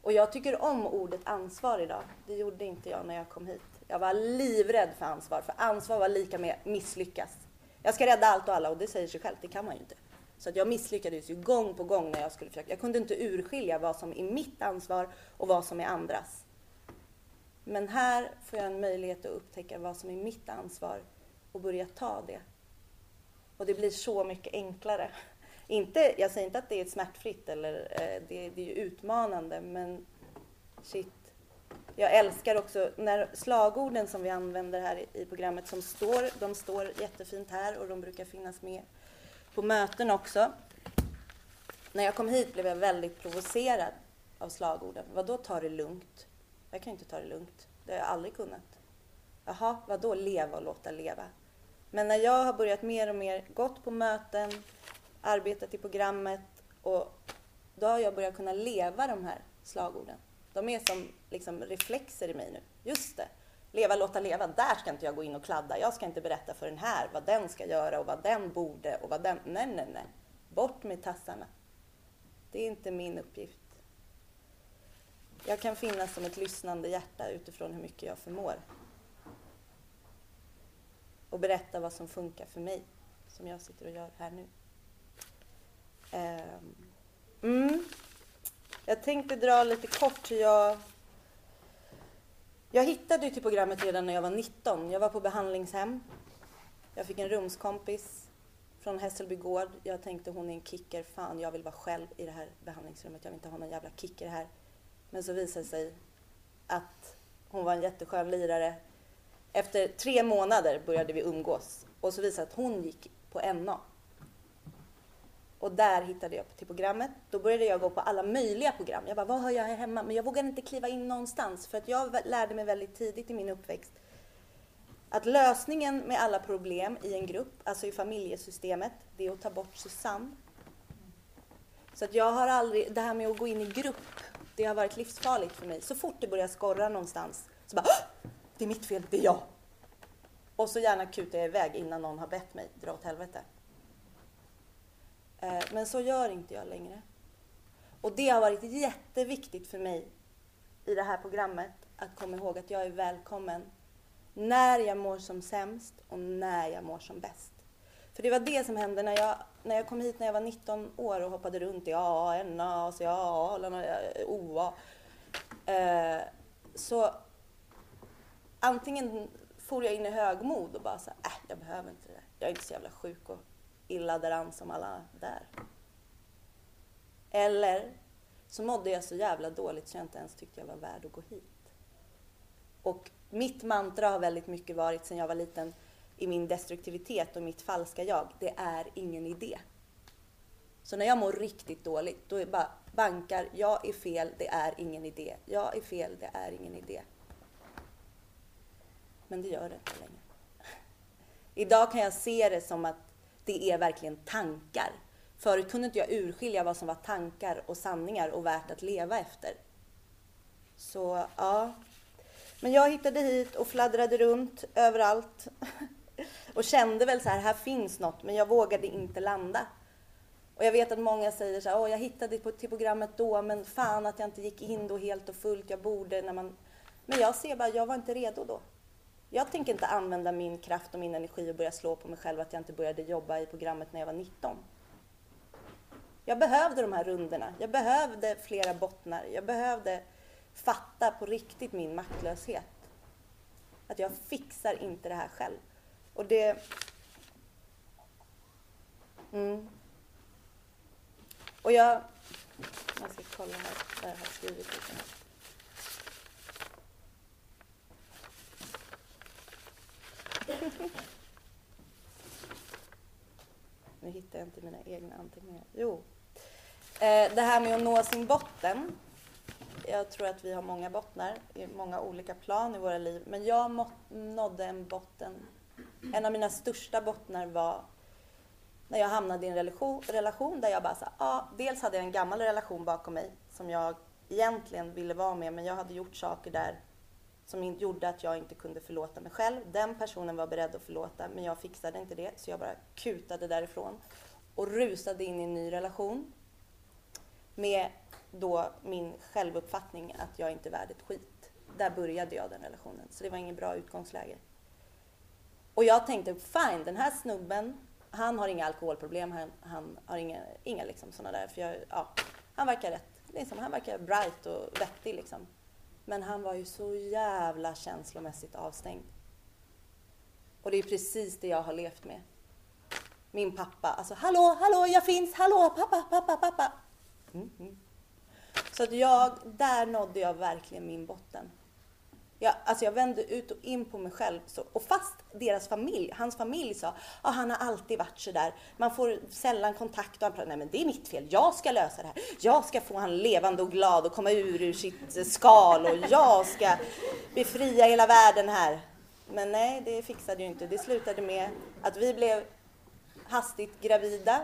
Och 0.02 0.12
jag 0.12 0.32
tycker 0.32 0.62
om 0.62 0.88
ordet 0.88 1.22
ansvar 1.24 1.80
idag. 1.80 2.04
Det 2.28 2.36
gjorde 2.36 2.66
inte 2.66 2.90
jag 2.90 3.06
när 3.06 3.16
jag 3.16 3.30
kom 3.30 3.48
hit. 3.48 3.77
Jag 3.88 4.00
var 4.00 4.14
livrädd 4.14 4.90
för 4.98 5.06
ansvar, 5.06 5.42
för 5.42 5.54
ansvar 5.58 6.00
var 6.00 6.10
lika 6.10 6.38
med 6.38 6.56
misslyckas. 6.64 7.38
Jag 7.84 7.96
ska 7.96 8.06
rädda 8.06 8.28
allt 8.28 8.48
och 8.48 8.56
alla 8.56 8.70
och 8.70 8.78
det 8.78 8.88
säger 8.88 9.08
sig 9.08 9.20
självt, 9.20 9.38
det 9.42 9.48
kan 9.48 9.66
man 9.66 9.76
ju 9.76 9.80
inte. 9.80 9.96
Så 10.38 10.50
att 10.50 10.56
jag 10.56 10.68
misslyckades 10.68 11.30
ju 11.30 11.36
gång 11.36 11.74
på 11.74 11.84
gång 11.84 12.12
när 12.12 12.22
jag 12.22 12.32
skulle 12.32 12.50
försöka. 12.52 12.70
Jag 12.70 12.80
kunde 12.80 12.98
inte 12.98 13.24
urskilja 13.24 13.80
vad 13.80 13.96
som 13.96 14.14
är 14.14 14.24
mitt 14.24 14.62
ansvar 14.62 15.10
och 15.38 15.48
vad 15.48 15.66
som 15.66 15.80
är 15.80 15.86
andras. 15.86 16.46
Men 17.64 17.88
här 17.88 18.32
får 18.46 18.60
jag 18.60 18.66
en 18.66 18.82
möjlighet 18.82 19.26
att 19.26 19.32
upptäcka 19.32 19.80
vad 19.80 19.98
som 19.98 20.10
är 20.10 20.24
mitt 20.24 20.50
ansvar 20.50 21.02
och 21.52 21.62
börja 21.62 21.86
ta 21.86 22.24
det. 22.28 22.40
Och 23.58 23.66
det 23.66 23.74
blir 23.74 23.90
så 23.90 24.24
mycket 24.24 24.54
enklare. 24.54 25.12
Inte, 25.68 26.14
jag 26.18 26.32
säger 26.32 26.48
inte 26.48 26.60
att 26.60 26.70
det 26.70 26.82
är 26.82 26.86
smärtfritt 26.86 27.50
eller 27.50 27.74
eh, 27.92 28.24
det, 28.28 28.50
det 28.50 28.72
är 28.72 28.76
utmanande, 28.76 29.62
men 29.62 30.06
shit. 30.84 31.27
Jag 32.00 32.16
älskar 32.16 32.56
också 32.56 32.92
när 32.96 33.30
slagorden 33.34 34.08
som 34.08 34.24
vi 34.24 34.30
använder 34.30 34.82
här 34.82 34.96
i, 34.96 35.22
i 35.22 35.26
programmet 35.26 35.68
som 35.68 35.82
står, 35.82 36.40
de 36.40 36.56
står 36.56 36.92
jättefint 37.00 37.52
här 37.52 37.78
och 37.78 37.88
de 37.88 38.02
brukar 38.02 38.26
finnas 38.26 38.62
med 38.62 38.82
på 39.56 39.62
möten 39.62 40.12
också. 40.12 40.52
När 41.94 42.04
jag 42.04 42.16
kom 42.16 42.30
hit 42.30 42.54
blev 42.54 42.68
jag 42.68 42.76
väldigt 42.76 43.20
provocerad 43.20 43.94
av 44.38 44.50
slagorden. 44.50 45.06
Vadå, 45.14 45.38
ta 45.38 45.60
det 45.60 45.70
lugnt? 45.70 46.28
Jag 46.72 46.82
kan 46.82 46.94
inte 46.94 47.06
ta 47.06 47.20
det 47.20 47.26
lugnt. 47.26 47.68
Det 47.86 47.92
har 47.92 48.00
jag 48.00 48.08
aldrig 48.08 48.36
kunnat. 48.36 48.80
Jaha, 49.46 49.78
vadå, 49.88 50.14
leva 50.14 50.58
och 50.58 50.64
låta 50.64 50.92
leva? 50.92 51.24
Men 51.92 52.08
när 52.08 52.18
jag 52.18 52.44
har 52.44 52.54
börjat 52.54 52.82
mer 52.82 53.10
och 53.10 53.16
mer 53.16 53.46
gått 53.54 53.84
på 53.84 53.92
möten, 53.92 54.52
arbetat 55.22 55.74
i 55.74 55.78
programmet 55.78 56.64
och 56.82 57.20
då 57.76 57.88
har 57.88 58.00
jag 58.00 58.16
börjat 58.16 58.36
kunna 58.36 58.54
leva 58.54 59.08
de 59.08 59.24
här 59.24 59.40
slagorden. 59.64 60.18
De 60.58 60.70
är 60.70 60.80
som 60.88 61.12
liksom 61.30 61.64
reflexer 61.64 62.30
i 62.30 62.34
mig 62.34 62.52
nu. 62.52 62.62
Just 62.84 63.18
det, 63.18 63.28
leva, 63.72 63.96
låta 63.96 64.20
leva. 64.20 64.48
Där 64.48 64.76
ska 64.76 64.90
inte 64.90 65.06
jag 65.06 65.16
gå 65.16 65.24
in 65.24 65.36
och 65.36 65.44
kladda. 65.44 65.80
Jag 65.80 65.94
ska 65.94 66.06
inte 66.06 66.22
berätta 66.22 66.54
för 66.54 66.66
den 66.66 66.78
här 66.78 67.10
vad 67.14 67.26
den 67.26 67.50
ska 67.50 67.66
göra 67.66 68.00
och 68.00 68.06
vad 68.06 68.24
den 68.24 68.54
borde 68.54 68.96
och 68.96 69.10
vad 69.10 69.24
den... 69.24 69.40
Nej, 69.46 69.68
nej, 69.68 69.88
nej. 69.94 70.06
Bort 70.50 70.84
med 70.84 71.04
tassarna. 71.04 71.46
Det 72.52 72.60
är 72.60 72.68
inte 72.68 72.92
min 72.92 73.18
uppgift. 73.18 73.60
Jag 75.46 75.60
kan 75.60 75.76
finnas 75.76 76.14
som 76.14 76.26
ett 76.26 76.38
lyssnande 76.38 76.88
hjärta 76.88 77.30
utifrån 77.30 77.74
hur 77.74 77.82
mycket 77.82 78.04
jag 78.04 78.18
förmår. 78.18 78.56
Och 81.30 81.40
berätta 81.40 81.80
vad 81.80 81.94
som 81.94 82.08
funkar 82.08 82.46
för 82.46 82.62
mig, 82.62 82.84
som 83.28 83.48
jag 83.48 83.62
sitter 83.62 83.86
och 83.86 83.92
gör 83.92 84.10
här 84.18 84.32
nu. 84.32 84.46
Ehm, 86.12 86.76
mm. 87.42 87.84
Jag 88.90 89.04
tänkte 89.04 89.36
dra 89.36 89.64
lite 89.64 89.88
kort 89.88 90.32
hur 90.32 90.38
jag... 90.38 90.78
Jag 92.72 92.84
hittade 92.84 93.26
ju 93.26 93.32
till 93.32 93.42
programmet 93.42 93.84
redan 93.84 94.06
när 94.06 94.14
jag 94.14 94.22
var 94.22 94.30
19. 94.30 94.92
Jag 94.92 95.00
var 95.00 95.10
på 95.10 95.20
behandlingshem. 95.20 96.04
Jag 96.96 97.06
fick 97.06 97.20
en 97.20 97.30
rumskompis 97.30 98.30
från 98.80 99.00
Hässelby 99.00 99.36
gård. 99.36 99.70
Jag 99.84 100.04
tänkte 100.04 100.32
hon 100.32 100.50
är 100.50 100.54
en 100.54 100.62
kicker. 100.62 101.04
Fan, 101.04 101.40
jag 101.40 101.52
vill 101.52 101.64
vara 101.64 101.76
själv 101.76 102.08
i 102.18 102.26
det 102.26 102.32
här 102.32 102.48
behandlingsrummet. 102.66 103.24
Jag 103.24 103.32
vill 103.32 103.38
inte 103.38 103.50
ha 103.50 103.58
någon 103.58 103.70
jävla 103.70 103.90
kicker 103.96 104.28
här. 104.28 104.48
Men 105.10 105.24
så 105.24 105.34
visade 105.34 105.66
det 105.66 105.70
sig 105.70 105.94
att 106.68 107.16
hon 107.50 107.66
var 107.66 107.74
en 107.74 107.82
jätteskön 107.82 108.32
lirare. 108.32 108.74
Efter 109.54 109.88
tre 109.88 110.24
månader 110.24 110.82
började 110.86 111.14
vi 111.14 111.22
umgås 111.22 111.86
och 112.02 112.14
så 112.14 112.22
visade 112.22 112.46
det 112.46 112.52
att 112.52 112.58
hon 112.58 112.84
gick 112.84 113.12
på 113.32 113.54
NA. 113.54 113.80
Och 115.60 115.72
där 115.72 116.02
hittade 116.02 116.36
jag 116.36 116.46
till 116.58 116.68
programmet. 116.68 117.12
Då 117.30 117.40
började 117.40 117.66
jag 117.66 117.80
gå 117.80 117.90
på 117.90 118.00
alla 118.00 118.24
möjliga 118.24 118.72
program. 118.72 119.04
Jag 119.08 119.16
bara, 119.16 119.26
vad 119.26 119.42
har 119.42 119.52
jag 119.52 119.64
här 119.64 119.76
hemma? 119.76 120.04
Men 120.04 120.16
jag 120.16 120.24
vågade 120.24 120.48
inte 120.48 120.62
kliva 120.62 120.88
in 120.88 121.08
någonstans 121.08 121.68
för 121.68 121.78
att 121.78 121.88
jag 121.88 122.18
lärde 122.26 122.56
mig 122.56 122.66
väldigt 122.66 122.96
tidigt 122.96 123.30
i 123.30 123.34
min 123.34 123.50
uppväxt 123.50 123.92
att 125.10 125.26
lösningen 125.26 125.98
med 125.98 126.22
alla 126.22 126.40
problem 126.40 126.98
i 127.04 127.14
en 127.14 127.26
grupp, 127.26 127.62
alltså 127.64 127.88
i 127.88 127.92
familjesystemet, 127.92 128.92
det 129.18 129.28
är 129.28 129.32
att 129.32 129.42
ta 129.42 129.50
bort 129.50 129.76
Susanne. 129.76 130.32
Så 131.94 132.06
att 132.06 132.14
jag 132.14 132.32
har 132.32 132.48
aldrig, 132.48 132.94
det 132.94 133.02
här 133.02 133.14
med 133.14 133.28
att 133.28 133.38
gå 133.38 133.48
in 133.48 133.62
i 133.62 133.66
grupp, 133.66 133.96
det 134.56 134.64
har 134.64 134.76
varit 134.76 134.98
livsfarligt 134.98 135.56
för 135.56 135.66
mig. 135.66 135.82
Så 135.82 135.96
fort 135.96 136.16
det 136.20 136.28
börjar 136.28 136.48
skorra 136.48 136.90
någonstans 136.90 137.46
så 137.66 137.76
bara, 137.76 137.86
det 138.58 138.64
är 138.64 138.68
mitt 138.68 138.86
fel, 138.86 139.04
det 139.10 139.18
är 139.18 139.24
jag. 139.24 139.42
Och 140.56 140.70
så 140.70 140.80
gärna 140.80 141.06
kutar 141.06 141.38
jag 141.40 141.48
iväg 141.48 141.76
innan 141.76 142.02
någon 142.02 142.20
har 142.20 142.28
bett 142.28 142.54
mig 142.54 142.70
dra 142.82 142.94
åt 142.94 143.04
helvete. 143.04 143.40
Eh, 145.40 145.64
men 145.74 145.86
så 145.86 146.00
gör 146.00 146.30
inte 146.30 146.54
jag 146.54 146.68
längre. 146.68 147.02
Och 148.02 148.12
det 148.16 148.30
har 148.30 148.42
varit 148.42 148.64
jätteviktigt 148.64 149.68
för 149.68 149.80
mig 149.80 150.08
i 150.86 150.96
det 150.96 151.04
här 151.04 151.18
programmet 151.18 151.72
att 151.98 152.16
komma 152.16 152.38
ihåg 152.38 152.58
att 152.58 152.72
jag 152.72 152.82
är 152.82 152.92
välkommen 152.92 153.62
när 154.34 154.80
jag 154.80 154.98
mår 154.98 155.18
som 155.18 155.42
sämst 155.42 155.94
och 156.10 156.20
när 156.20 156.68
jag 156.68 156.84
mår 156.84 157.00
som 157.00 157.20
bäst. 157.20 157.52
För 158.14 158.24
det 158.24 158.30
var 158.30 158.40
det 158.40 158.66
som 158.66 158.78
hände 158.78 159.04
när 159.04 159.18
jag, 159.18 159.36
när 159.64 159.76
jag 159.76 159.88
kom 159.88 160.02
hit 160.02 160.20
när 160.20 160.26
jag 160.26 160.34
var 160.34 160.42
19 160.42 160.92
år 160.98 161.22
och 161.22 161.32
hoppade 161.32 161.60
runt 161.60 161.88
i 161.88 161.94
AA, 161.94 162.44
NA, 162.44 162.92
CA, 162.92 163.60
OA. 164.28 164.74
Eh, 165.66 166.22
så 166.76 167.14
antingen 168.60 169.28
for 169.58 169.84
jag 169.84 169.94
in 169.94 170.06
i 170.06 170.10
högmod 170.10 170.76
och 170.76 170.82
bara 170.82 171.00
så 171.00 171.10
äh, 171.10 171.32
jag 171.48 171.58
behöver 171.58 171.90
inte 171.90 172.08
det 172.08 172.22
Jag 172.40 172.48
är 172.48 172.52
inte 172.52 172.66
så 172.66 172.74
jävla 172.74 172.90
sjuk 172.90 173.30
och 173.30 173.40
illa 173.88 174.20
däran 174.20 174.52
som 174.52 174.72
alla 174.72 175.02
där. 175.20 175.48
Eller 177.32 177.94
så 178.48 178.64
mådde 178.64 178.90
jag 178.90 179.04
så 179.04 179.16
jävla 179.16 179.50
dåligt 179.50 179.88
så 179.88 179.98
jag 179.98 180.04
inte 180.04 180.18
ens 180.18 180.36
tyckte 180.36 180.60
jag 180.60 180.68
var 180.68 180.76
värd 180.76 181.06
att 181.06 181.12
gå 181.12 181.22
hit. 181.30 181.72
Och 182.84 183.12
mitt 183.30 183.64
mantra 183.64 184.10
har 184.10 184.20
väldigt 184.20 184.48
mycket 184.48 184.76
varit 184.76 185.06
sedan 185.06 185.18
jag 185.18 185.28
var 185.28 185.36
liten 185.36 185.74
i 186.18 186.28
min 186.28 186.48
destruktivitet 186.48 187.36
och 187.36 187.44
mitt 187.44 187.62
falska 187.62 188.04
jag. 188.04 188.28
Det 188.40 188.54
är 188.58 188.88
ingen 188.94 189.28
idé. 189.28 189.60
Så 190.84 190.98
när 190.98 191.06
jag 191.06 191.18
mår 191.18 191.32
riktigt 191.32 191.84
dåligt, 191.84 192.30
då 192.30 192.36
är 192.36 192.46
bara 192.46 192.72
bankar, 192.92 193.50
jag 193.54 193.88
är 193.88 193.94
fel, 193.94 194.30
det 194.38 194.48
är 194.48 194.74
ingen 194.78 195.06
idé. 195.06 195.36
Jag 195.46 195.78
är 195.78 195.82
fel, 195.82 196.18
det 196.20 196.30
är 196.34 196.52
ingen 196.52 196.76
idé. 196.76 197.02
Men 199.28 199.42
det 199.42 199.50
gör 199.50 199.70
det 199.70 199.76
inte 199.76 200.00
längre. 200.00 200.14
Idag 201.56 201.92
kan 201.92 202.02
jag 202.02 202.14
se 202.14 202.50
det 202.50 202.62
som 202.62 202.86
att 202.86 202.96
det 203.48 203.72
är 203.72 203.78
verkligen 203.78 204.16
tankar. 204.16 204.92
Förut 205.38 205.72
kunde 205.72 205.86
inte 205.86 206.00
jag 206.00 206.12
urskilja 206.12 206.64
vad 206.64 206.78
som 206.78 206.88
var 206.88 206.96
tankar 206.96 207.64
och 207.66 207.78
sanningar 207.78 208.30
och 208.30 208.46
värt 208.46 208.72
att 208.72 208.82
leva 208.82 209.20
efter. 209.20 209.52
Så 210.78 211.28
ja. 211.38 211.74
Men 212.62 212.72
jag 212.72 212.92
hittade 212.92 213.20
hit 213.20 213.56
och 213.56 213.68
fladdrade 213.68 214.18
runt 214.18 214.64
överallt. 214.76 215.48
Och 216.54 216.64
kände 216.64 217.06
väl 217.06 217.22
så 217.22 217.30
här, 217.30 217.40
här 217.40 217.54
finns 217.54 218.00
något, 218.00 218.24
men 218.24 218.36
jag 218.36 218.48
vågade 218.48 218.88
inte 218.88 219.20
landa. 219.20 219.68
Och 220.56 220.66
jag 220.66 220.72
vet 220.72 220.92
att 220.92 221.00
många 221.00 221.32
säger 221.32 221.62
så 221.62 221.70
här, 221.70 221.80
Åh, 221.80 221.92
jag 221.92 221.98
hittade 221.98 222.38
till 222.38 222.70
programmet 222.70 223.10
då, 223.18 223.42
men 223.42 223.66
fan 223.66 224.06
att 224.06 224.20
jag 224.20 224.28
inte 224.28 224.42
gick 224.42 224.62
in 224.62 224.88
då 224.88 224.98
helt 224.98 225.30
och 225.30 225.36
fullt, 225.36 225.70
jag 225.70 225.82
borde 225.82 226.22
när 226.22 226.34
man... 226.34 226.58
Men 227.06 227.20
jag 227.20 227.36
ser 227.36 227.56
bara, 227.56 227.70
jag 227.70 227.86
var 227.86 227.96
inte 227.96 228.14
redo 228.14 228.44
då. 228.44 228.60
Jag 229.30 229.52
tänker 229.52 229.72
inte 229.74 229.88
använda 229.88 230.32
min 230.32 230.58
kraft 230.58 230.94
och 230.94 231.00
min 231.00 231.16
energi 231.16 231.52
och 231.52 231.56
börja 231.56 231.72
slå 231.72 231.96
på 231.96 232.08
mig 232.08 232.18
själv 232.18 232.40
att 232.40 232.54
jag 232.54 232.60
inte 232.60 232.74
började 232.74 233.02
jobba 233.02 233.40
i 233.40 233.46
programmet 233.46 233.94
när 233.94 234.00
jag 234.00 234.08
var 234.08 234.14
19. 234.14 234.58
Jag 236.26 236.40
behövde 236.40 236.82
de 236.82 236.94
här 236.94 237.04
rundorna. 237.04 237.54
Jag 237.60 237.72
behövde 237.72 238.36
flera 238.36 238.74
bottnar. 238.74 239.24
Jag 239.24 239.46
behövde 239.46 240.04
fatta 240.54 241.12
på 241.12 241.26
riktigt 241.26 241.72
min 241.72 241.96
maktlöshet. 241.96 242.64
Att 243.88 244.00
jag 244.00 244.12
fixar 244.28 244.84
inte 244.84 245.10
det 245.10 245.16
här 245.16 245.28
själv. 245.28 245.58
Och 246.14 246.26
det... 246.26 246.66
Mm. 249.34 249.70
Och 251.62 251.72
jag... 251.72 252.02
Jag 253.02 253.12
ska 253.12 253.24
kolla 253.38 253.54
här 253.54 253.76
vad 254.02 254.12
jag 254.12 254.18
har 254.18 254.26
skrivit. 254.26 254.68
nu 264.00 264.10
hittar 264.10 264.40
jag 264.40 264.48
inte 264.48 264.62
mina 264.62 264.78
egna 264.86 265.16
anteckningar. 265.16 265.64
Jo. 265.74 266.04
Eh, 267.00 267.34
det 267.36 267.42
här 267.42 267.62
med 267.62 267.76
att 267.76 267.84
nå 267.84 268.04
sin 268.04 268.26
botten. 268.26 268.92
Jag 269.88 270.12
tror 270.12 270.28
att 270.28 270.46
vi 270.46 270.54
har 270.54 270.62
många 270.62 270.90
bottnar 270.90 271.38
i 271.54 271.68
många 271.68 272.00
olika 272.00 272.36
plan 272.36 272.76
i 272.76 272.78
våra 272.78 272.98
liv. 272.98 273.24
Men 273.28 273.46
jag 273.46 273.88
nådde 274.10 274.66
en 274.66 274.88
botten. 274.88 275.34
En 276.14 276.26
av 276.26 276.32
mina 276.32 276.50
största 276.50 277.02
bottnar 277.02 277.46
var 277.46 277.84
när 278.88 279.00
jag 279.00 279.08
hamnade 279.08 279.46
i 279.46 279.50
en 279.50 279.56
relation, 279.56 280.02
relation 280.08 280.62
där 280.62 280.70
jag 280.70 280.84
bara 280.84 280.96
sa, 280.96 281.10
ja, 281.18 281.50
dels 281.58 281.82
hade 281.82 281.98
jag 281.98 282.06
en 282.06 282.12
gammal 282.12 282.40
relation 282.40 282.86
bakom 282.86 283.14
mig 283.14 283.32
som 283.52 283.70
jag 283.70 283.96
egentligen 284.30 284.94
ville 284.94 285.14
vara 285.14 285.36
med 285.36 285.54
men 285.54 285.66
jag 285.66 285.76
hade 285.76 285.94
gjort 285.94 286.16
saker 286.16 286.52
där 286.52 286.80
som 287.48 287.64
gjorde 287.64 288.10
att 288.10 288.24
jag 288.24 288.38
inte 288.38 288.56
kunde 288.56 288.82
förlåta 288.82 289.22
mig 289.22 289.32
själv. 289.32 289.62
Den 289.72 289.96
personen 289.96 290.36
var 290.36 290.48
beredd 290.48 290.76
att 290.76 290.84
förlåta 290.84 291.28
men 291.28 291.44
jag 291.44 291.58
fixade 291.58 292.00
inte 292.00 292.16
det 292.16 292.40
så 292.40 292.52
jag 292.52 292.60
bara 292.60 292.76
kutade 292.96 293.48
därifrån 293.48 294.02
och 294.56 294.68
rusade 294.68 295.24
in 295.24 295.40
i 295.40 295.44
en 295.44 295.54
ny 295.54 295.72
relation 295.72 296.34
med 297.56 297.92
då 298.32 298.72
min 298.84 299.14
självuppfattning 299.34 300.16
att 300.20 300.40
jag 300.40 300.52
inte 300.52 300.70
är 300.70 300.72
värd 300.72 300.92
ett 300.92 301.02
skit. 301.02 301.52
Där 301.78 301.90
började 301.90 302.36
jag 302.36 302.50
den 302.50 302.62
relationen 302.62 303.08
så 303.10 303.24
det 303.24 303.30
var 303.30 303.38
ingen 303.38 303.56
bra 303.56 303.76
utgångsläge. 303.76 304.38
Och 305.74 305.84
jag 305.84 306.08
tänkte, 306.08 306.36
fine, 306.36 306.84
den 306.86 306.96
här 306.96 307.12
snubben, 307.12 307.78
han 308.10 308.40
har 308.40 308.48
inga 308.48 308.66
alkoholproblem, 308.66 309.32
han, 309.32 309.52
han 309.62 310.00
har 310.06 310.18
inga, 310.18 310.40
inga 310.64 310.84
liksom 310.84 311.12
sådana 311.12 311.38
där, 311.38 311.48
för 311.48 311.62
jag, 311.62 311.76
ja, 311.90 312.14
han 312.56 312.68
verkar 312.68 312.92
rätt, 312.92 313.10
liksom, 313.34 313.58
han 313.58 313.72
verkar 313.72 313.98
bright 313.98 314.46
och 314.46 314.82
vettig 314.82 315.16
liksom. 315.16 315.48
Men 316.10 316.24
han 316.24 316.42
var 316.42 316.54
ju 316.54 316.66
så 316.66 316.96
jävla 316.96 317.76
känslomässigt 317.76 318.56
avstängd. 318.56 319.04
Och 320.62 320.72
det 320.72 320.78
är 320.78 320.84
precis 320.84 321.40
det 321.40 321.48
jag 321.48 321.62
har 321.62 321.74
levt 321.74 322.06
med. 322.06 322.22
Min 323.32 323.56
pappa, 323.56 323.88
alltså 323.88 324.14
hallå, 324.14 324.58
hallå, 324.60 324.88
jag 324.88 325.06
finns, 325.06 325.34
hallå, 325.34 325.74
pappa, 325.78 326.02
pappa, 326.10 326.38
pappa. 326.38 326.72
Mm, 327.34 327.50
-hmm. 327.58 327.76
Så 328.72 328.84
att 328.84 328.92
jag, 328.92 329.40
där 329.46 329.86
nådde 329.86 330.20
jag 330.20 330.34
verkligen 330.34 330.88
min 330.88 331.06
botten. 331.06 331.52
Jag, 332.40 332.54
alltså 332.66 332.86
jag 332.86 332.92
vände 332.92 333.24
ut 333.24 333.52
och 333.52 333.58
in 333.62 333.86
på 333.86 333.98
mig 333.98 334.12
själv. 334.12 334.40
Så, 334.48 334.64
och 334.74 334.84
fast 334.84 335.14
deras 335.34 335.68
familj, 335.68 336.14
hans 336.18 336.38
familj 336.38 336.74
sa 336.74 336.94
att 337.22 337.36
han 337.36 337.52
har 337.52 337.58
alltid 337.58 337.98
varit 337.98 338.20
så 338.20 338.32
där. 338.32 338.54
Man 338.78 338.96
får 338.96 339.20
sällan 339.30 339.74
kontakt 339.74 340.18
och 340.18 340.24
han 340.24 340.32
pratar, 340.32 340.48
nej 340.48 340.58
men 340.58 340.70
det 340.72 340.82
är 340.82 340.86
mitt 340.86 341.08
fel. 341.08 341.28
Jag 341.30 341.54
ska 341.54 341.72
lösa 341.72 342.02
det 342.02 342.08
här. 342.08 342.24
Jag 342.40 342.66
ska 342.66 342.82
få 342.82 342.98
han 342.98 343.18
levande 343.18 343.64
och 343.64 343.72
glad 343.72 344.06
och 344.06 344.12
komma 344.12 344.32
ur, 344.32 344.62
ur 344.62 344.74
sitt 344.74 345.18
eh, 345.18 345.24
skal 345.24 345.86
och 345.86 345.98
jag 346.10 346.46
ska 346.46 346.72
befria 347.36 347.86
hela 347.86 348.08
världen 348.08 348.50
här. 348.50 348.80
Men 349.34 349.52
nej, 349.52 349.82
det 349.86 350.02
fixade 350.02 350.44
ju 350.44 350.50
inte. 350.50 350.68
Det 350.68 350.78
slutade 350.78 351.22
med 351.22 351.50
att 351.82 351.98
vi 351.98 352.14
blev 352.14 352.44
hastigt 353.30 353.82
gravida. 353.82 354.40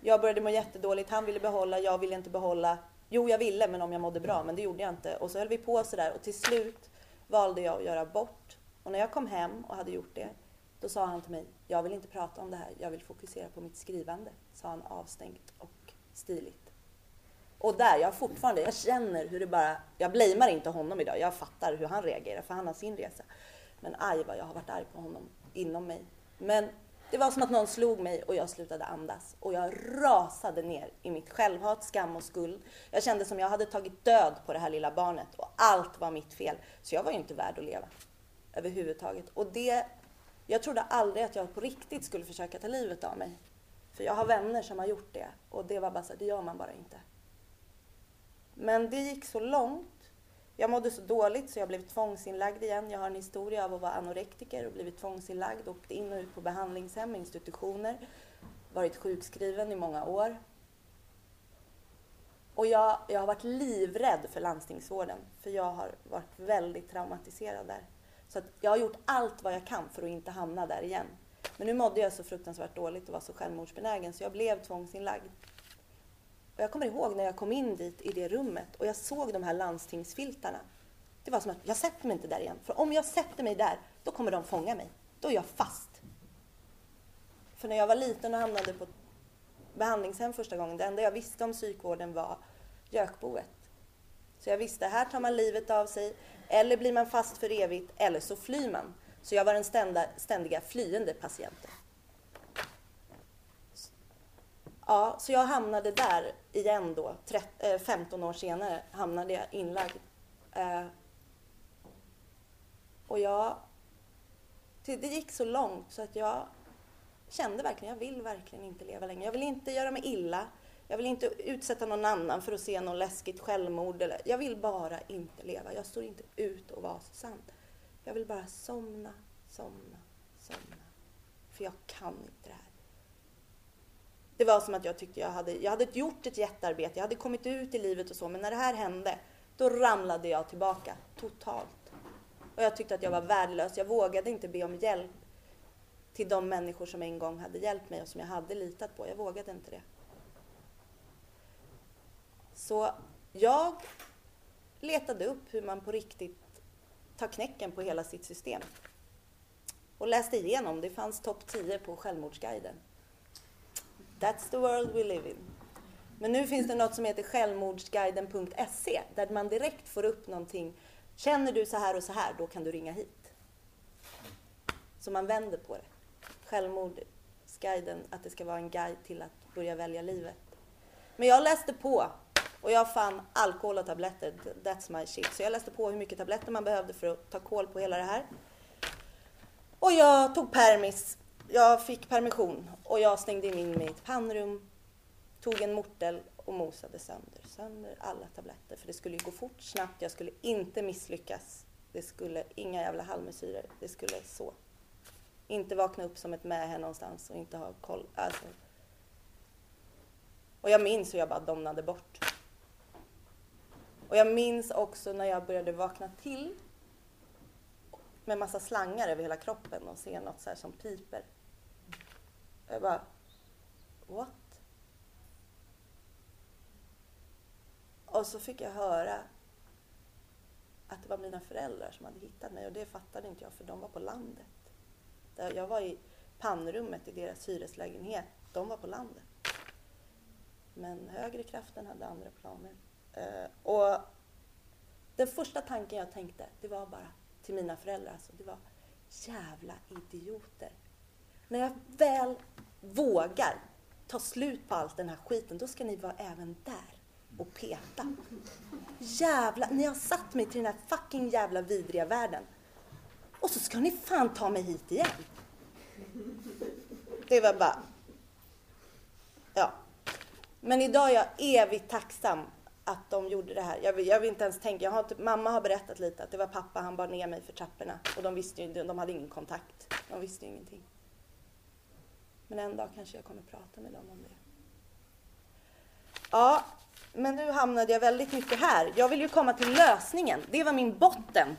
Jag 0.00 0.20
började 0.20 0.40
må 0.40 0.50
jättedåligt. 0.50 1.10
Han 1.10 1.24
ville 1.24 1.40
behålla, 1.40 1.78
jag 1.78 1.98
ville 1.98 2.14
inte 2.14 2.30
behålla. 2.30 2.78
Jo, 3.14 3.28
jag 3.28 3.38
ville, 3.38 3.68
men 3.68 3.82
om 3.82 3.92
jag 3.92 4.00
mådde 4.00 4.20
bra, 4.20 4.44
men 4.44 4.56
det 4.56 4.62
gjorde 4.62 4.82
jag 4.82 4.90
inte. 4.90 5.16
Och 5.16 5.30
så 5.30 5.38
höll 5.38 5.48
vi 5.48 5.58
på 5.58 5.84
sådär 5.84 6.12
och 6.14 6.22
till 6.22 6.38
slut 6.38 6.90
valde 7.26 7.60
jag 7.60 7.76
att 7.76 7.84
göra 7.84 8.00
abort. 8.00 8.56
Och 8.82 8.92
när 8.92 8.98
jag 8.98 9.10
kom 9.10 9.26
hem 9.26 9.64
och 9.68 9.76
hade 9.76 9.90
gjort 9.90 10.14
det, 10.14 10.28
då 10.80 10.88
sa 10.88 11.04
han 11.04 11.22
till 11.22 11.30
mig, 11.30 11.46
jag 11.68 11.82
vill 11.82 11.92
inte 11.92 12.08
prata 12.08 12.40
om 12.40 12.50
det 12.50 12.56
här, 12.56 12.70
jag 12.78 12.90
vill 12.90 13.02
fokusera 13.02 13.48
på 13.48 13.60
mitt 13.60 13.76
skrivande, 13.76 14.30
sa 14.54 14.68
han 14.68 14.82
avstängt 14.82 15.52
och 15.58 15.92
stiligt. 16.14 16.70
Och 17.58 17.76
där, 17.76 17.98
jag 17.98 18.14
fortfarande, 18.14 18.60
jag 18.60 18.74
känner 18.74 19.28
hur 19.28 19.40
det 19.40 19.46
bara, 19.46 19.76
jag 19.98 20.12
blamear 20.12 20.48
inte 20.48 20.70
honom 20.70 21.00
idag, 21.00 21.18
jag 21.18 21.34
fattar 21.34 21.76
hur 21.76 21.86
han 21.86 22.02
reagerar, 22.02 22.42
för 22.42 22.54
han 22.54 22.66
har 22.66 22.74
sin 22.74 22.96
resa. 22.96 23.24
Men 23.80 23.94
aj 23.98 24.24
vad 24.24 24.36
jag 24.36 24.44
har 24.44 24.54
varit 24.54 24.70
arg 24.70 24.86
på 24.92 25.00
honom 25.00 25.28
inom 25.52 25.86
mig. 25.86 26.04
Men 26.38 26.68
det 27.12 27.18
var 27.18 27.30
som 27.30 27.42
att 27.42 27.50
någon 27.50 27.66
slog 27.66 28.00
mig 28.00 28.22
och 28.22 28.34
jag 28.34 28.50
slutade 28.50 28.84
andas. 28.84 29.36
Och 29.40 29.52
jag 29.52 29.74
rasade 30.02 30.62
ner 30.62 30.90
i 31.02 31.10
mitt 31.10 31.30
självhat, 31.30 31.84
skam 31.84 32.16
och 32.16 32.22
skuld. 32.22 32.62
Jag 32.90 33.02
kände 33.02 33.24
som 33.24 33.38
jag 33.38 33.48
hade 33.48 33.66
tagit 33.66 34.04
död 34.04 34.34
på 34.46 34.52
det 34.52 34.58
här 34.58 34.70
lilla 34.70 34.90
barnet 34.90 35.26
och 35.36 35.52
allt 35.56 36.00
var 36.00 36.10
mitt 36.10 36.34
fel. 36.34 36.56
Så 36.82 36.94
jag 36.94 37.02
var 37.02 37.12
ju 37.12 37.18
inte 37.18 37.34
värd 37.34 37.58
att 37.58 37.64
leva 37.64 37.88
överhuvudtaget. 38.52 39.24
Och 39.34 39.46
det, 39.52 39.86
jag 40.46 40.62
trodde 40.62 40.80
aldrig 40.80 41.24
att 41.24 41.36
jag 41.36 41.54
på 41.54 41.60
riktigt 41.60 42.04
skulle 42.04 42.24
försöka 42.24 42.58
ta 42.58 42.68
livet 42.68 43.04
av 43.04 43.18
mig. 43.18 43.38
För 43.96 44.04
jag 44.04 44.14
har 44.14 44.26
vänner 44.26 44.62
som 44.62 44.78
har 44.78 44.86
gjort 44.86 45.12
det 45.12 45.28
och 45.50 45.64
det 45.64 45.78
var 45.78 45.90
bara 45.90 46.04
så 46.04 46.12
det 46.18 46.24
gör 46.24 46.42
man 46.42 46.58
bara 46.58 46.72
inte. 46.72 46.96
Men 48.54 48.90
det 48.90 48.96
gick 48.96 49.24
så 49.24 49.40
långt 49.40 50.01
jag 50.62 50.70
mådde 50.70 50.90
så 50.90 51.02
dåligt 51.02 51.50
så 51.50 51.58
jag 51.58 51.68
blev 51.68 51.82
tvångsinlagd 51.82 52.62
igen. 52.62 52.90
Jag 52.90 52.98
har 52.98 53.06
en 53.06 53.14
historia 53.14 53.64
av 53.64 53.74
att 53.74 53.80
vara 53.80 53.92
anorektiker 53.92 54.66
och 54.66 54.72
blivit 54.72 54.98
tvångsinlagd. 54.98 55.68
Åkt 55.68 55.90
in 55.90 56.12
och 56.12 56.18
ut 56.18 56.34
på 56.34 56.40
behandlingshem, 56.40 57.14
institutioner. 57.14 58.08
Varit 58.72 58.96
sjukskriven 58.96 59.72
i 59.72 59.76
många 59.76 60.04
år. 60.04 60.36
Och 62.54 62.66
jag, 62.66 62.98
jag 63.08 63.20
har 63.20 63.26
varit 63.26 63.44
livrädd 63.44 64.20
för 64.30 64.40
landstingsvården. 64.40 65.18
För 65.40 65.50
jag 65.50 65.72
har 65.72 65.90
varit 66.10 66.38
väldigt 66.38 66.90
traumatiserad 66.90 67.66
där. 67.66 67.86
Så 68.28 68.38
att 68.38 68.44
jag 68.60 68.70
har 68.70 68.78
gjort 68.78 68.96
allt 69.04 69.42
vad 69.42 69.54
jag 69.54 69.66
kan 69.66 69.88
för 69.88 70.02
att 70.02 70.08
inte 70.08 70.30
hamna 70.30 70.66
där 70.66 70.82
igen. 70.82 71.06
Men 71.56 71.66
nu 71.66 71.74
mådde 71.74 72.00
jag 72.00 72.12
så 72.12 72.24
fruktansvärt 72.24 72.76
dåligt 72.76 73.08
och 73.08 73.12
var 73.12 73.20
så 73.20 73.32
självmordsbenägen 73.32 74.12
så 74.12 74.22
jag 74.22 74.32
blev 74.32 74.62
tvångsinlagd. 74.62 75.30
Och 76.56 76.62
jag 76.62 76.70
kommer 76.70 76.86
ihåg 76.86 77.16
när 77.16 77.24
jag 77.24 77.36
kom 77.36 77.52
in 77.52 77.76
dit 77.76 78.02
i 78.02 78.12
det 78.12 78.28
rummet 78.28 78.76
och 78.78 78.86
jag 78.86 78.96
såg 78.96 79.32
de 79.32 79.42
här 79.42 79.54
landstingsfiltarna. 79.54 80.60
Det 81.24 81.30
var 81.30 81.40
som 81.40 81.50
att 81.50 81.56
jag 81.62 81.76
sätter 81.76 82.06
mig 82.06 82.14
inte 82.14 82.28
där 82.28 82.40
igen. 82.40 82.58
För 82.64 82.80
om 82.80 82.92
jag 82.92 83.04
sätter 83.04 83.42
mig 83.42 83.54
där, 83.54 83.80
då 84.04 84.10
kommer 84.10 84.30
de 84.30 84.44
fånga 84.44 84.74
mig. 84.74 84.90
Då 85.20 85.28
är 85.28 85.32
jag 85.32 85.44
fast. 85.44 85.88
För 87.56 87.68
när 87.68 87.76
jag 87.76 87.86
var 87.86 87.96
liten 87.96 88.34
och 88.34 88.40
hamnade 88.40 88.72
på 88.72 88.86
behandlingshem 89.74 90.32
första 90.32 90.56
gången, 90.56 90.76
det 90.76 90.84
enda 90.84 91.02
jag 91.02 91.10
visste 91.10 91.44
om 91.44 91.52
psykvården 91.52 92.12
var 92.12 92.38
gökboet. 92.90 93.70
Så 94.38 94.50
jag 94.50 94.58
visste, 94.58 94.86
här 94.86 95.04
tar 95.04 95.20
man 95.20 95.36
livet 95.36 95.70
av 95.70 95.86
sig, 95.86 96.16
eller 96.48 96.76
blir 96.76 96.92
man 96.92 97.06
fast 97.06 97.38
för 97.38 97.60
evigt, 97.60 97.92
eller 97.96 98.20
så 98.20 98.36
flyr 98.36 98.70
man. 98.70 98.94
Så 99.22 99.34
jag 99.34 99.44
var 99.44 99.54
den 99.54 99.64
ständiga 100.16 100.60
flyende 100.60 101.14
patienten. 101.14 101.70
Ja, 104.92 105.16
så 105.18 105.32
jag 105.32 105.46
hamnade 105.46 105.90
där 105.90 106.32
igen 106.52 106.94
då, 106.94 107.16
15 107.84 108.22
eh, 108.22 108.28
år 108.28 108.32
senare 108.32 108.82
hamnade 108.90 109.32
jag 109.32 109.46
inlagd. 109.50 109.96
Eh, 110.52 110.84
och 113.06 113.18
jag, 113.18 113.56
det 114.84 115.06
gick 115.06 115.30
så 115.30 115.44
långt 115.44 115.92
så 115.92 116.02
att 116.02 116.16
jag 116.16 116.46
kände 117.28 117.62
verkligen, 117.62 117.94
jag 117.94 118.00
vill 118.00 118.22
verkligen 118.22 118.64
inte 118.64 118.84
leva 118.84 119.06
längre. 119.06 119.24
Jag 119.24 119.32
vill 119.32 119.42
inte 119.42 119.72
göra 119.72 119.90
mig 119.90 120.02
illa. 120.04 120.46
Jag 120.88 120.96
vill 120.96 121.06
inte 121.06 121.26
utsätta 121.26 121.86
någon 121.86 122.04
annan 122.04 122.42
för 122.42 122.52
att 122.52 122.60
se 122.60 122.80
något 122.80 122.96
läskigt 122.96 123.40
självmord. 123.40 124.02
Eller, 124.02 124.20
jag 124.24 124.38
vill 124.38 124.56
bara 124.56 125.00
inte 125.00 125.42
leva. 125.42 125.74
Jag 125.74 125.86
står 125.86 126.04
inte 126.04 126.22
ut 126.36 126.70
och 126.70 126.82
vara 126.82 127.00
så 127.00 127.14
sant. 127.14 127.52
Jag 128.04 128.14
vill 128.14 128.26
bara 128.26 128.46
somna, 128.46 129.12
somna, 129.48 129.98
somna. 130.38 130.76
För 131.52 131.64
jag 131.64 131.72
kan 131.86 132.12
inte 132.12 132.48
det 132.48 132.52
här. 132.52 132.71
Det 134.42 134.46
var 134.46 134.60
som 134.60 134.74
att 134.74 134.84
jag 134.84 134.98
tyckte 134.98 135.20
jag 135.20 135.30
hade, 135.30 135.52
jag 135.52 135.70
hade 135.70 135.86
gjort 135.92 136.26
ett 136.26 136.38
jättearbete, 136.38 136.92
jag 136.94 137.02
hade 137.02 137.14
kommit 137.14 137.46
ut 137.46 137.74
i 137.74 137.78
livet 137.78 138.10
och 138.10 138.16
så, 138.16 138.28
men 138.28 138.40
när 138.40 138.50
det 138.50 138.56
här 138.56 138.74
hände, 138.74 139.18
då 139.56 139.70
ramlade 139.70 140.28
jag 140.28 140.48
tillbaka 140.48 140.96
totalt. 141.16 141.92
Och 142.56 142.62
jag 142.62 142.76
tyckte 142.76 142.94
att 142.94 143.02
jag 143.02 143.10
var 143.10 143.20
värdelös. 143.20 143.76
Jag 143.76 143.84
vågade 143.84 144.30
inte 144.30 144.48
be 144.48 144.64
om 144.64 144.74
hjälp 144.74 145.10
till 146.14 146.28
de 146.28 146.48
människor 146.48 146.86
som 146.86 147.02
en 147.02 147.18
gång 147.18 147.38
hade 147.38 147.58
hjälpt 147.58 147.90
mig 147.90 148.02
och 148.02 148.08
som 148.08 148.20
jag 148.20 148.28
hade 148.28 148.54
litat 148.54 148.96
på. 148.96 149.08
Jag 149.08 149.16
vågade 149.16 149.50
inte 149.50 149.70
det. 149.70 149.82
Så 152.54 152.90
jag 153.32 153.74
letade 154.80 155.26
upp 155.26 155.54
hur 155.54 155.62
man 155.62 155.80
på 155.80 155.92
riktigt 155.92 156.62
tar 157.16 157.28
knäcken 157.28 157.72
på 157.72 157.82
hela 157.82 158.04
sitt 158.04 158.24
system. 158.24 158.62
Och 159.98 160.08
läste 160.08 160.36
igenom, 160.36 160.80
det 160.80 160.90
fanns 160.90 161.20
topp 161.20 161.46
10 161.46 161.78
på 161.78 161.96
Självmordsguiden. 161.96 162.74
That's 164.22 164.50
the 164.50 164.58
world 164.58 164.90
we 164.94 165.04
live 165.04 165.30
in. 165.30 165.36
Men 166.18 166.32
nu 166.32 166.46
finns 166.46 166.68
det 166.68 166.74
något 166.74 166.94
som 166.94 167.04
heter 167.04 167.22
självmordsguiden.se 167.22 169.02
där 169.14 169.28
man 169.28 169.48
direkt 169.48 169.88
får 169.88 170.04
upp 170.04 170.26
någonting. 170.26 170.74
Känner 171.16 171.52
du 171.52 171.66
så 171.66 171.76
här 171.76 171.96
och 171.96 172.02
så 172.02 172.12
här, 172.12 172.34
då 172.38 172.46
kan 172.46 172.64
du 172.64 172.72
ringa 172.72 172.92
hit. 172.92 173.30
Så 175.00 175.10
man 175.10 175.26
vänder 175.26 175.58
på 175.58 175.76
det. 175.76 175.84
Självmordsguiden, 176.46 177.98
att 178.10 178.24
det 178.24 178.30
ska 178.30 178.44
vara 178.44 178.56
en 178.56 178.70
guide 178.70 178.96
till 179.06 179.22
att 179.22 179.54
börja 179.54 179.74
välja 179.74 180.02
livet. 180.02 180.36
Men 181.16 181.28
jag 181.28 181.42
läste 181.42 181.72
på 181.72 182.06
och 182.60 182.70
jag 182.70 182.94
fann 182.94 183.22
alkohol 183.32 183.78
och 183.78 183.86
tabletter, 183.86 184.34
that's 184.64 184.98
my 184.98 185.06
shit. 185.06 185.32
Så 185.32 185.42
jag 185.42 185.52
läste 185.52 185.70
på 185.70 185.90
hur 185.90 185.98
mycket 185.98 186.18
tabletter 186.18 186.52
man 186.52 186.64
behövde 186.64 186.92
för 186.92 187.06
att 187.06 187.30
ta 187.30 187.40
koll 187.40 187.66
på 187.66 187.78
hela 187.78 187.96
det 187.96 188.02
här. 188.02 188.26
Och 189.78 189.92
jag 189.92 190.34
tog 190.34 190.52
permis 190.52 191.18
jag 191.48 191.86
fick 191.86 192.08
permission 192.08 192.70
och 192.84 193.00
jag 193.00 193.18
stängde 193.18 193.46
in 193.46 193.70
mig 193.70 193.86
i 193.86 193.90
ett 193.90 194.04
pannrum, 194.04 194.70
tog 195.40 195.60
en 195.60 195.72
mortel 195.72 196.20
och 196.36 196.54
mosade 196.54 196.98
sönder, 196.98 197.42
sönder 197.46 197.96
alla 198.00 198.26
tabletter. 198.34 198.76
För 198.76 198.86
det 198.86 198.92
skulle 198.92 199.16
ju 199.16 199.24
gå 199.24 199.30
fort, 199.30 199.60
snabbt, 199.60 200.02
jag 200.02 200.10
skulle 200.10 200.30
inte 200.40 200.82
misslyckas. 200.82 201.66
Det 201.92 202.02
skulle, 202.02 202.44
inga 202.54 202.80
jävla 202.80 203.02
halvmesyrer, 203.02 203.66
det 203.80 203.88
skulle 203.88 204.22
så. 204.24 204.52
Inte 205.48 205.74
vakna 205.74 206.04
upp 206.04 206.18
som 206.18 206.34
ett 206.34 206.44
mähä 206.44 206.78
någonstans 206.78 207.30
och 207.30 207.36
inte 207.36 207.56
ha 207.56 207.72
koll. 207.80 208.06
Alltså. 208.14 208.44
Och 210.60 210.70
jag 210.70 210.82
minns 210.82 211.14
hur 211.14 211.18
jag 211.18 211.28
bara 211.28 211.40
domnade 211.40 211.82
bort. 211.82 212.32
Och 214.08 214.16
jag 214.16 214.32
minns 214.32 214.70
också 214.70 215.12
när 215.12 215.24
jag 215.24 215.46
började 215.46 215.72
vakna 215.72 216.10
till 216.22 216.54
med 218.24 218.38
massa 218.38 218.60
slangar 218.60 219.08
över 219.08 219.22
hela 219.22 219.36
kroppen 219.36 219.88
och 219.88 219.98
ser 219.98 220.20
något 220.20 220.40
så 220.40 220.50
här 220.50 220.56
som 220.56 220.72
piper. 220.72 221.24
Jag 222.68 222.82
bara, 222.82 223.00
what? 224.06 224.28
Och 228.06 228.26
så 228.26 228.40
fick 228.40 228.60
jag 228.60 228.70
höra 228.70 229.14
att 230.88 231.02
det 231.02 231.08
var 231.08 231.18
mina 231.18 231.40
föräldrar 231.40 231.90
som 231.90 232.06
hade 232.06 232.20
hittat 232.20 232.52
mig 232.52 232.66
och 232.66 232.72
det 232.72 232.86
fattade 232.86 233.28
inte 233.28 233.44
jag 233.44 233.52
för 233.52 233.64
de 233.64 233.80
var 233.80 233.88
på 233.88 233.98
landet. 233.98 234.46
Jag 235.36 235.66
var 235.66 235.80
i 235.80 235.98
pannrummet 236.38 237.08
i 237.08 237.12
deras 237.12 237.48
hyreslägenhet, 237.48 238.24
de 238.52 238.68
var 238.68 238.76
på 238.76 238.86
landet. 238.86 239.22
Men 240.74 241.08
högre 241.08 241.42
kraften 241.42 241.86
hade 241.86 242.06
andra 242.06 242.30
planer. 242.30 242.72
Eh, 243.12 243.50
och 243.62 243.96
den 245.16 245.26
första 245.26 245.60
tanken 245.60 245.98
jag 245.98 246.12
tänkte, 246.12 246.46
det 246.60 246.68
var 246.68 246.86
bara 246.86 247.08
till 247.42 247.54
mina 247.54 247.76
föräldrar, 247.76 248.12
alltså, 248.12 248.32
det 248.38 248.44
var 248.44 248.56
jävla 249.26 249.74
idioter. 249.88 250.70
När 251.48 251.58
jag 251.58 251.72
väl 251.86 252.34
vågar 252.80 253.60
ta 254.06 254.18
slut 254.18 254.68
på 254.68 254.74
allt 254.74 254.96
den 254.96 255.08
här 255.08 255.16
skiten, 255.26 255.58
då 255.58 255.68
ska 255.68 255.84
ni 255.84 255.96
vara 255.96 256.12
även 256.12 256.56
där 256.64 256.98
och 257.38 257.54
peta. 257.54 258.16
Jävla, 258.98 259.66
ni 259.70 259.84
har 259.84 259.94
satt 259.94 260.34
mig 260.34 260.46
till 260.46 260.62
den 260.62 260.74
här 260.74 260.96
fucking 260.96 261.28
jävla 261.28 261.62
vidriga 261.62 262.04
världen. 262.04 262.42
Och 263.40 263.50
så 263.50 263.58
ska 263.58 263.80
ni 263.80 263.90
fan 263.90 264.34
ta 264.34 264.48
mig 264.48 264.62
hit 264.62 264.92
igen. 264.92 265.06
Det 267.28 267.40
var 267.40 267.54
bara... 267.54 267.82
Ja. 269.54 269.72
Men 270.60 270.82
idag 270.82 271.10
är 271.10 271.14
jag 271.14 271.26
evigt 271.38 271.90
tacksam 271.90 272.38
att 272.84 273.10
de 273.10 273.28
gjorde 273.28 273.54
det 273.54 273.62
här. 273.62 273.78
Jag 273.82 273.92
vill, 273.92 274.06
jag 274.06 274.20
vill 274.20 274.28
inte 274.28 274.44
ens 274.44 274.60
tänka. 274.60 274.84
Jag 274.84 274.90
har 274.90 275.02
typ, 275.02 275.18
mamma 275.18 275.50
har 275.50 275.60
berättat 275.60 275.98
lite 275.98 276.22
att 276.22 276.30
det 276.30 276.36
var 276.36 276.46
pappa, 276.46 276.80
han 276.80 276.96
bar 276.96 277.08
ner 277.08 277.26
mig 277.26 277.40
för 277.40 277.52
trapporna. 277.52 277.98
Och 278.16 278.22
de 278.22 278.34
visste 278.34 278.62
ju, 278.62 278.84
de 278.84 278.98
hade 278.98 279.12
ingen 279.12 279.28
kontakt. 279.28 279.94
De 280.10 280.20
visste 280.20 280.44
ju 280.44 280.50
ingenting. 280.50 280.82
Men 282.48 282.58
en 282.58 282.76
dag 282.76 282.88
kanske 282.94 283.16
jag 283.18 283.24
kommer 283.24 283.42
prata 283.42 283.80
med 283.80 283.92
dem 283.92 284.10
om 284.10 284.22
det. 284.22 284.28
Ja, 286.30 286.64
men 287.12 287.36
nu 287.36 287.50
hamnade 287.50 287.92
jag 287.92 288.00
väldigt 288.00 288.32
mycket 288.32 288.60
här. 288.60 288.92
Jag 288.96 289.08
vill 289.08 289.20
ju 289.20 289.28
komma 289.28 289.52
till 289.52 289.72
lösningen. 289.72 290.40
Det 290.50 290.64
var 290.64 290.72
min 290.72 290.98
botten. 290.98 291.56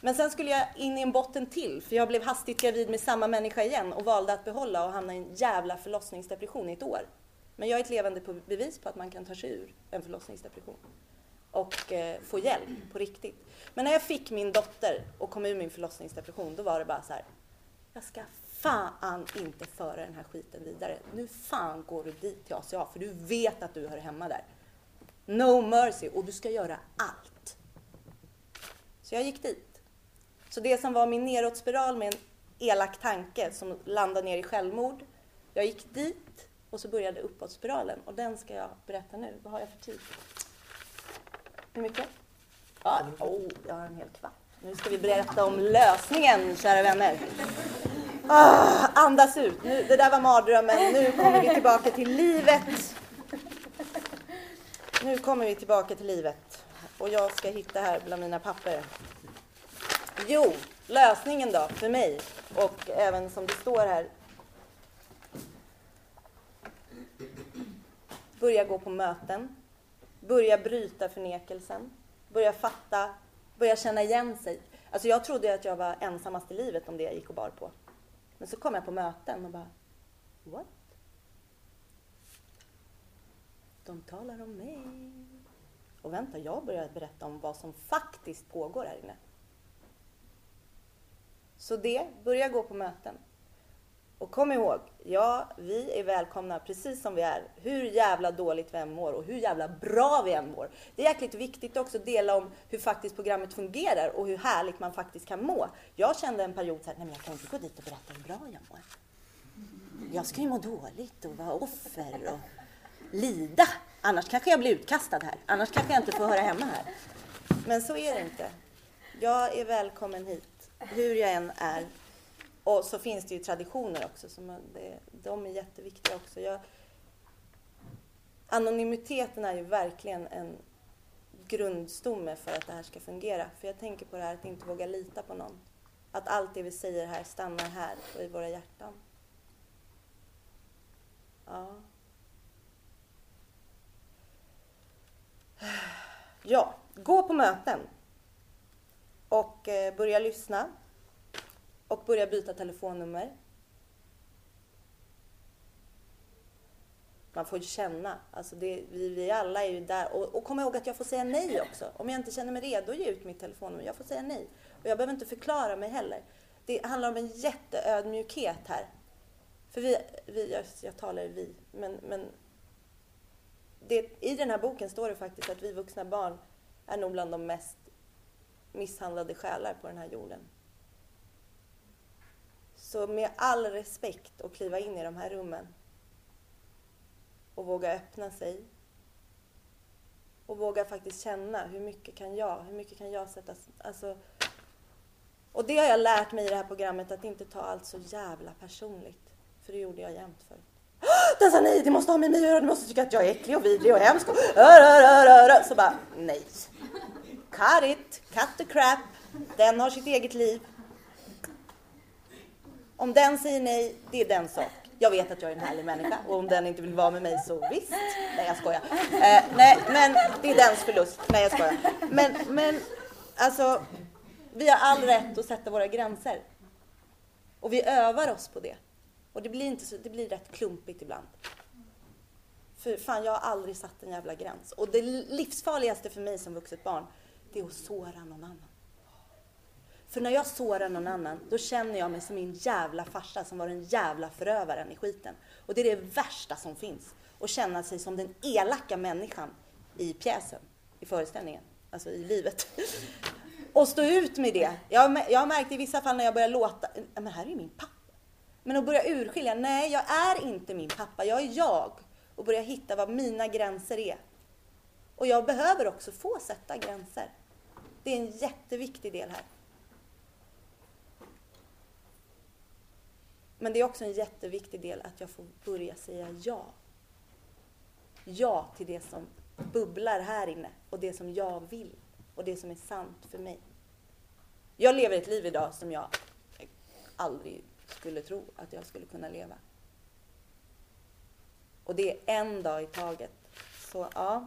Men 0.00 0.14
sen 0.14 0.30
skulle 0.30 0.50
jag 0.50 0.66
in 0.76 0.98
i 0.98 1.02
en 1.02 1.12
botten 1.12 1.46
till, 1.46 1.82
för 1.82 1.96
jag 1.96 2.08
blev 2.08 2.22
hastigt 2.22 2.60
gravid 2.60 2.90
med 2.90 3.00
samma 3.00 3.28
människa 3.28 3.62
igen 3.62 3.92
och 3.92 4.04
valde 4.04 4.32
att 4.32 4.44
behålla 4.44 4.86
och 4.86 4.92
hamna 4.92 5.14
i 5.14 5.16
en 5.16 5.34
jävla 5.34 5.76
förlossningsdepression 5.76 6.68
i 6.68 6.72
ett 6.72 6.82
år. 6.82 7.00
Men 7.56 7.68
jag 7.68 7.80
är 7.80 7.84
ett 7.84 7.90
levande 7.90 8.20
bevis 8.46 8.78
på 8.78 8.88
att 8.88 8.96
man 8.96 9.10
kan 9.10 9.24
ta 9.24 9.34
sig 9.34 9.50
ur 9.50 9.74
en 9.90 10.02
förlossningsdepression 10.02 10.76
och 11.50 11.92
eh, 11.92 12.20
få 12.20 12.38
hjälp 12.38 12.92
på 12.92 12.98
riktigt. 12.98 13.46
Men 13.74 13.84
när 13.84 13.92
jag 13.92 14.02
fick 14.02 14.30
min 14.30 14.52
dotter 14.52 15.02
och 15.18 15.30
kom 15.30 15.46
ur 15.46 15.54
min 15.54 15.70
förlossningsdepression, 15.70 16.56
då 16.56 16.62
var 16.62 16.78
det 16.78 16.84
bara 16.84 17.02
så 17.02 17.12
här. 17.12 17.24
Jag 17.92 18.04
ska 18.04 18.22
fan 18.50 19.26
inte 19.36 19.66
föra 19.66 19.96
den 19.96 20.14
här 20.14 20.24
skiten 20.24 20.64
vidare. 20.64 20.98
Nu 21.14 21.28
fan 21.28 21.84
går 21.86 22.04
du 22.04 22.12
dit 22.12 22.46
till 22.46 22.54
ACA, 22.54 22.86
för 22.92 22.98
du 22.98 23.12
vet 23.12 23.62
att 23.62 23.74
du 23.74 23.88
hör 23.88 23.98
hemma 23.98 24.28
där. 24.28 24.44
No 25.26 25.60
mercy, 25.60 26.08
och 26.08 26.24
du 26.24 26.32
ska 26.32 26.50
göra 26.50 26.78
allt. 26.96 27.56
Så 29.02 29.14
jag 29.14 29.22
gick 29.22 29.42
dit. 29.42 29.80
Så 30.48 30.60
det 30.60 30.80
som 30.80 30.92
var 30.92 31.06
min 31.06 31.24
nedåtspiral 31.24 31.96
med 31.96 32.14
en 32.14 32.20
elak 32.58 33.00
tanke 33.00 33.52
som 33.52 33.78
landade 33.84 34.24
ner 34.24 34.38
i 34.38 34.42
självmord. 34.42 35.04
Jag 35.54 35.66
gick 35.66 35.94
dit 35.94 36.45
och 36.70 36.80
så 36.80 36.88
började 36.88 37.20
uppåtspiralen 37.20 37.98
och 38.04 38.14
den 38.14 38.38
ska 38.38 38.54
jag 38.54 38.68
berätta 38.86 39.16
nu. 39.16 39.34
Vad 39.42 39.52
har 39.52 39.60
jag 39.60 39.68
för 39.68 39.78
tid? 39.78 40.00
Hur 41.72 41.82
mycket? 41.82 42.06
Ja, 42.82 43.02
oh, 43.18 43.48
jag 43.66 43.74
har 43.74 43.86
en 43.86 43.96
hel 43.96 44.08
kvart. 44.20 44.32
Nu 44.60 44.74
ska 44.74 44.90
vi 44.90 44.98
berätta 44.98 45.44
om 45.44 45.58
lösningen, 45.58 46.56
kära 46.56 46.82
vänner. 46.82 47.18
Ah, 48.28 48.88
andas 48.94 49.36
ut. 49.36 49.64
Nu, 49.64 49.82
det 49.88 49.96
där 49.96 50.10
var 50.10 50.20
mardrömmen. 50.20 50.92
Nu 50.92 51.12
kommer 51.12 51.42
vi 51.42 51.54
tillbaka 51.54 51.90
till 51.90 52.10
livet. 52.16 52.94
Nu 55.04 55.18
kommer 55.18 55.46
vi 55.46 55.54
tillbaka 55.54 55.94
till 55.94 56.06
livet. 56.06 56.64
Och 56.98 57.08
jag 57.08 57.38
ska 57.38 57.48
hitta 57.48 57.80
här 57.80 58.00
bland 58.06 58.22
mina 58.22 58.38
papper. 58.38 58.82
Jo, 60.26 60.52
lösningen 60.86 61.52
då, 61.52 61.68
för 61.74 61.88
mig 61.88 62.20
och 62.54 62.90
även 62.90 63.30
som 63.30 63.46
det 63.46 63.52
står 63.52 63.78
här. 63.78 64.06
Börja 68.46 68.64
gå 68.64 68.78
på 68.78 68.90
möten. 68.90 69.56
Börja 70.20 70.58
bryta 70.58 71.08
förnekelsen. 71.08 71.90
Börja 72.28 72.52
fatta. 72.52 73.14
Börja 73.58 73.76
känna 73.76 74.02
igen 74.02 74.38
sig. 74.38 74.60
Alltså 74.90 75.08
jag 75.08 75.24
trodde 75.24 75.54
att 75.54 75.64
jag 75.64 75.76
var 75.76 75.96
ensammast 76.00 76.50
i 76.50 76.54
livet 76.54 76.88
om 76.88 76.96
det 76.96 77.02
jag 77.02 77.14
gick 77.14 77.28
och 77.28 77.34
bar 77.34 77.50
på. 77.50 77.70
Men 78.38 78.48
så 78.48 78.56
kom 78.56 78.74
jag 78.74 78.84
på 78.84 78.90
möten 78.90 79.44
och 79.44 79.50
bara, 79.50 79.66
what? 80.44 80.66
De 83.84 84.00
talar 84.00 84.42
om 84.42 84.56
mig. 84.56 84.80
Och 86.02 86.12
vänta, 86.12 86.38
jag 86.38 86.64
börjar 86.64 86.88
berätta 86.94 87.26
om 87.26 87.40
vad 87.40 87.56
som 87.56 87.72
faktiskt 87.72 88.48
pågår 88.52 88.84
här 88.84 88.98
inne. 89.04 89.16
Så 91.56 91.76
det, 91.76 92.06
börja 92.24 92.48
gå 92.48 92.62
på 92.62 92.74
möten. 92.74 93.18
Och 94.18 94.30
kom 94.30 94.52
ihåg, 94.52 94.80
ja, 95.04 95.48
vi 95.56 95.98
är 95.98 96.04
välkomna 96.04 96.58
precis 96.58 97.02
som 97.02 97.14
vi 97.14 97.22
är. 97.22 97.42
Hur 97.56 97.82
jävla 97.82 98.30
dåligt 98.30 98.74
vi 98.74 98.78
än 98.78 98.94
mår 98.94 99.12
och 99.12 99.24
hur 99.24 99.34
jävla 99.34 99.68
bra 99.68 100.22
vi 100.24 100.32
än 100.32 100.50
mår. 100.50 100.70
Det 100.96 101.02
är 101.02 101.06
jäkligt 101.06 101.34
viktigt 101.34 101.76
också 101.76 101.96
att 101.96 102.06
dela 102.06 102.36
om 102.36 102.50
hur 102.68 102.78
faktiskt 102.78 103.14
programmet 103.14 103.54
fungerar 103.54 104.16
och 104.16 104.26
hur 104.26 104.36
härligt 104.36 104.80
man 104.80 104.92
faktiskt 104.92 105.26
kan 105.26 105.44
må. 105.44 105.68
Jag 105.96 106.18
kände 106.18 106.44
en 106.44 106.52
period 106.54 106.80
så 106.84 106.90
här, 106.90 106.96
nej 106.98 107.06
men 107.06 107.14
jag 107.14 107.24
kan 107.24 107.32
inte 107.32 107.46
gå 107.50 107.58
dit 107.58 107.78
och 107.78 107.84
berätta 107.84 108.12
hur 108.14 108.22
bra 108.22 108.38
jag 108.52 108.62
mår. 108.70 108.78
Jag 110.12 110.26
ska 110.26 110.40
ju 110.40 110.48
må 110.48 110.58
dåligt 110.58 111.24
och 111.24 111.36
vara 111.36 111.52
offer 111.52 112.32
och 112.32 112.38
lida. 113.10 113.68
Annars 114.00 114.28
kanske 114.28 114.50
jag 114.50 114.60
blir 114.60 114.70
utkastad 114.70 115.18
här. 115.22 115.34
Annars 115.46 115.70
kanske 115.70 115.92
jag 115.92 116.02
inte 116.02 116.12
får 116.12 116.26
höra 116.26 116.40
hemma 116.40 116.64
här. 116.64 116.94
Men 117.66 117.82
så 117.82 117.96
är 117.96 118.14
det 118.14 118.20
inte. 118.20 118.48
Jag 119.20 119.58
är 119.58 119.64
välkommen 119.64 120.26
hit, 120.26 120.70
hur 120.78 121.14
jag 121.14 121.32
än 121.32 121.52
är 121.56 121.84
och 122.66 122.84
så 122.84 122.98
finns 122.98 123.24
det 123.24 123.34
ju 123.34 123.40
traditioner 123.40 124.04
också, 124.04 124.28
som 124.28 124.46
det, 124.74 124.98
de 125.12 125.46
är 125.46 125.50
jätteviktiga 125.50 126.16
också. 126.16 126.40
Jag, 126.40 126.60
anonymiteten 128.46 129.44
är 129.44 129.54
ju 129.54 129.62
verkligen 129.62 130.26
en 130.26 130.56
grundstomme 131.48 132.36
för 132.36 132.52
att 132.52 132.66
det 132.66 132.72
här 132.72 132.82
ska 132.82 133.00
fungera. 133.00 133.50
För 133.60 133.66
jag 133.66 133.78
tänker 133.78 134.06
på 134.06 134.16
det 134.16 134.22
här 134.22 134.34
att 134.34 134.44
inte 134.44 134.66
våga 134.66 134.86
lita 134.86 135.22
på 135.22 135.34
någon. 135.34 135.58
Att 136.12 136.28
allt 136.28 136.54
det 136.54 136.62
vi 136.62 136.70
säger 136.70 137.06
här 137.06 137.24
stannar 137.24 137.68
här 137.68 137.96
och 138.14 138.20
i 138.20 138.28
våra 138.28 138.48
hjärtan. 138.48 138.94
Ja. 141.46 141.74
Ja, 146.42 146.74
gå 146.94 147.22
på 147.22 147.32
möten. 147.32 147.80
Och 149.28 149.68
eh, 149.68 149.94
börja 149.96 150.18
lyssna 150.18 150.68
och 151.88 152.02
börja 152.06 152.26
byta 152.26 152.54
telefonnummer. 152.54 153.36
Man 157.32 157.44
får 157.44 157.58
ju 157.58 157.64
känna. 157.64 158.18
Alltså 158.30 158.56
det, 158.56 158.84
vi, 158.92 159.08
vi 159.08 159.30
alla 159.30 159.64
är 159.64 159.70
ju 159.70 159.80
där. 159.80 160.12
Och, 160.12 160.34
och 160.34 160.44
kom 160.44 160.60
ihåg 160.60 160.76
att 160.76 160.86
jag 160.86 160.96
får 160.96 161.04
säga 161.04 161.24
nej 161.24 161.60
också. 161.60 161.90
Om 161.96 162.08
jag 162.08 162.18
inte 162.20 162.30
känner 162.30 162.52
mig 162.52 162.62
redo 162.62 162.92
att 162.92 162.98
ge 162.98 163.10
ut 163.10 163.24
mitt 163.24 163.40
telefonnummer, 163.40 163.84
jag 163.84 163.96
får 163.96 164.04
säga 164.04 164.22
nej. 164.22 164.46
Och 164.82 164.86
jag 164.86 164.98
behöver 164.98 165.12
inte 165.12 165.26
förklara 165.26 165.76
mig 165.76 165.88
heller. 165.88 166.22
Det 166.66 166.86
handlar 166.86 167.08
om 167.08 167.16
en 167.16 167.26
jätteödmjukhet 167.26 168.68
här. 168.68 168.86
För 169.70 169.80
vi, 169.80 169.96
vi 170.26 170.52
jag, 170.52 170.64
jag 170.82 170.96
talar 170.96 171.22
i 171.22 171.28
vi, 171.28 171.54
men, 171.72 171.98
men 172.02 172.26
det, 173.88 174.24
i 174.24 174.36
den 174.36 174.50
här 174.50 174.58
boken 174.58 174.90
står 174.90 175.08
det 175.08 175.16
faktiskt 175.16 175.50
att 175.50 175.62
vi 175.62 175.72
vuxna 175.72 176.04
barn 176.04 176.38
är 176.86 176.96
nog 176.96 177.12
bland 177.12 177.30
de 177.30 177.46
mest 177.46 177.76
misshandlade 178.72 179.34
själar 179.34 179.74
på 179.80 179.86
den 179.86 179.98
här 179.98 180.08
jorden. 180.08 180.40
Så 182.86 183.06
med 183.06 183.30
all 183.36 183.66
respekt 183.66 184.40
att 184.40 184.54
kliva 184.54 184.78
in 184.78 184.98
i 184.98 185.04
de 185.04 185.16
här 185.16 185.30
rummen 185.30 185.68
och 187.54 187.66
våga 187.66 187.92
öppna 187.92 188.30
sig 188.30 188.64
och 190.46 190.58
våga 190.58 190.84
faktiskt 190.84 191.22
känna 191.22 191.66
hur 191.66 191.80
mycket 191.80 192.14
kan 192.14 192.36
jag, 192.36 192.62
hur 192.62 192.76
mycket 192.76 192.98
kan 192.98 193.12
jag 193.12 193.30
sätta, 193.30 193.54
alltså 193.78 194.16
och 195.52 195.64
det 195.64 195.76
har 195.76 195.84
jag 195.84 196.00
lärt 196.00 196.32
mig 196.32 196.46
i 196.46 196.48
det 196.48 196.56
här 196.56 196.64
programmet 196.64 197.12
att 197.12 197.24
inte 197.24 197.44
ta 197.44 197.60
allt 197.60 197.86
så 197.86 197.98
jävla 197.98 198.50
personligt. 198.60 199.30
För 199.64 199.72
det 199.72 199.78
gjorde 199.78 200.02
jag 200.02 200.12
jämt 200.12 200.44
förut. 200.48 200.60
Den 201.38 201.50
sa 201.50 201.60
nej, 201.60 201.82
det 201.82 201.90
måste 201.90 202.12
ha 202.12 202.18
med 202.18 202.30
mig 202.30 202.40
att 202.40 202.48
göra, 202.48 202.60
du 202.60 202.66
måste 202.66 202.88
tycka 202.88 203.02
att 203.02 203.12
jag 203.12 203.26
är 203.26 203.30
äcklig 203.30 203.56
och 203.56 203.64
vidrig 203.64 203.92
och 203.92 203.98
hemsk. 203.98 204.28
Och, 204.28 204.36
så 205.68 205.74
bara, 205.74 205.94
nej. 206.16 206.42
Cut 207.50 207.84
it, 207.84 208.22
cut 208.32 208.48
the 208.58 208.64
crap. 208.64 208.98
Den 209.56 209.80
har 209.80 209.90
sitt 209.90 210.06
eget 210.06 210.34
liv. 210.34 210.60
Om 212.96 213.12
den 213.12 213.38
säger 213.38 213.60
nej, 213.60 213.96
det 214.10 214.20
är 214.20 214.28
den 214.28 214.48
sak. 214.48 214.70
Jag 214.98 215.10
vet 215.10 215.30
att 215.30 215.42
jag 215.42 215.50
är 215.50 215.56
en 215.56 215.60
härlig 215.60 215.84
människa 215.84 216.18
och 216.28 216.36
om 216.36 216.46
den 216.46 216.66
inte 216.66 216.82
vill 216.82 216.94
vara 216.94 217.10
med 217.10 217.22
mig 217.22 217.38
så 217.46 217.68
visst. 217.70 217.90
Nej, 218.36 218.46
jag 218.46 218.56
skojar. 218.56 218.80
Eh, 219.12 219.44
nej, 219.56 219.78
men 219.88 220.12
det 220.42 220.50
är 220.50 220.54
dens 220.54 220.78
förlust. 220.78 221.20
Nej, 221.32 221.42
jag 221.42 221.52
skojar. 221.52 221.76
Men, 222.10 222.34
men 222.48 222.80
alltså, 223.36 223.82
vi 224.54 224.68
har 224.68 224.78
all 224.78 225.02
rätt 225.02 225.38
att 225.38 225.46
sätta 225.46 225.70
våra 225.70 225.86
gränser. 225.86 226.40
Och 227.60 227.72
vi 227.72 227.82
övar 227.82 228.32
oss 228.32 228.48
på 228.48 228.60
det. 228.60 228.76
Och 229.32 229.42
det 229.42 229.48
blir, 229.48 229.66
inte 229.66 229.86
så, 229.86 229.96
det 229.96 230.10
blir 230.10 230.28
rätt 230.28 230.52
klumpigt 230.52 231.02
ibland. 231.02 231.26
För 232.76 232.96
fan, 232.96 233.24
jag 233.24 233.32
har 233.32 233.50
aldrig 233.50 233.76
satt 233.76 234.02
en 234.02 234.10
jävla 234.10 234.34
gräns. 234.34 234.72
Och 234.72 234.90
det 234.90 235.02
livsfarligaste 235.02 236.10
för 236.10 236.20
mig 236.20 236.38
som 236.38 236.54
vuxet 236.54 236.84
barn, 236.84 237.06
det 237.52 237.60
är 237.60 237.64
att 237.64 237.72
såra 237.72 238.24
någon 238.24 238.44
annan. 238.44 238.62
För 240.16 240.20
när 240.20 240.30
jag 240.30 240.46
sårar 240.46 240.88
någon 240.88 241.06
annan, 241.06 241.40
då 241.50 241.58
känner 241.58 241.98
jag 241.98 242.10
mig 242.10 242.20
som 242.20 242.34
min 242.36 242.52
jävla 242.52 243.04
farsa 243.04 243.44
som 243.44 243.58
var 243.58 243.68
den 243.68 243.84
jävla 243.84 244.30
förövaren 244.30 244.92
i 244.92 244.96
skiten. 244.96 245.34
Och 245.66 245.74
det 245.74 245.80
är 245.80 245.96
det 245.96 246.02
värsta 246.02 246.56
som 246.56 246.76
finns. 246.76 247.14
Att 247.40 247.50
känna 247.50 247.82
sig 247.82 247.98
som 247.98 248.16
den 248.16 248.34
elaka 248.42 248.96
människan 248.96 249.50
i 249.96 250.12
pjäsen, 250.12 250.60
i 251.00 251.06
föreställningen, 251.06 251.62
alltså 251.90 252.10
i 252.10 252.24
livet. 252.24 252.66
Och 253.72 253.88
stå 253.88 254.02
ut 254.02 254.38
med 254.38 254.54
det. 254.54 254.72
Jag, 254.88 255.24
jag 255.30 255.40
har 255.40 255.46
märkt 255.46 255.72
i 255.72 255.76
vissa 255.76 256.00
fall 256.00 256.16
när 256.16 256.24
jag 256.24 256.34
börjar 256.34 256.48
låta, 256.48 256.88
men 257.14 257.26
här 257.26 257.46
är 257.46 257.50
ju 257.50 257.56
min 257.56 257.68
pappa. 257.68 258.12
Men 258.62 258.76
att 258.76 258.86
börja 258.86 259.08
urskilja, 259.08 259.54
nej 259.54 259.92
jag 259.92 260.02
är 260.10 260.44
inte 260.48 260.74
min 260.74 260.88
pappa, 260.88 261.24
jag 261.24 261.40
är 261.40 261.56
jag. 261.56 261.92
Och 262.36 262.44
börja 262.44 262.60
hitta 262.60 262.96
vad 262.96 263.10
mina 263.10 263.46
gränser 263.46 263.98
är. 263.98 264.16
Och 265.16 265.26
jag 265.26 265.44
behöver 265.44 265.86
också 265.86 266.12
få 266.12 266.38
sätta 266.40 266.76
gränser. 266.76 267.30
Det 268.02 268.10
är 268.10 268.16
en 268.16 268.30
jätteviktig 268.30 269.12
del 269.12 269.30
här. 269.30 269.42
Men 273.58 273.72
det 273.72 273.80
är 273.80 273.84
också 273.84 274.04
en 274.04 274.12
jätteviktig 274.12 274.80
del 274.80 275.00
att 275.00 275.20
jag 275.20 275.30
får 275.30 275.44
börja 275.64 275.94
säga 275.94 276.28
ja. 276.44 276.64
Ja 278.24 278.72
till 278.76 278.86
det 278.86 279.00
som 279.00 279.26
bubblar 279.72 280.20
här 280.20 280.46
inne 280.46 280.70
och 280.90 281.00
det 281.00 281.12
som 281.12 281.34
jag 281.34 281.70
vill 281.70 281.96
och 282.34 282.44
det 282.44 282.56
som 282.56 282.70
är 282.70 282.74
sant 282.74 283.26
för 283.30 283.38
mig. 283.38 283.60
Jag 284.76 284.94
lever 284.94 285.16
ett 285.16 285.26
liv 285.26 285.46
idag 285.46 285.74
som 285.74 285.92
jag 285.92 286.08
aldrig 287.16 287.62
skulle 287.86 288.22
tro 288.22 288.44
att 288.56 288.72
jag 288.72 288.86
skulle 288.86 289.06
kunna 289.06 289.28
leva. 289.28 289.54
Och 291.84 291.94
det 291.94 292.10
är 292.10 292.20
en 292.26 292.62
dag 292.62 292.82
i 292.82 292.86
taget. 292.86 293.32
Så 293.92 294.08
ja. 294.14 294.46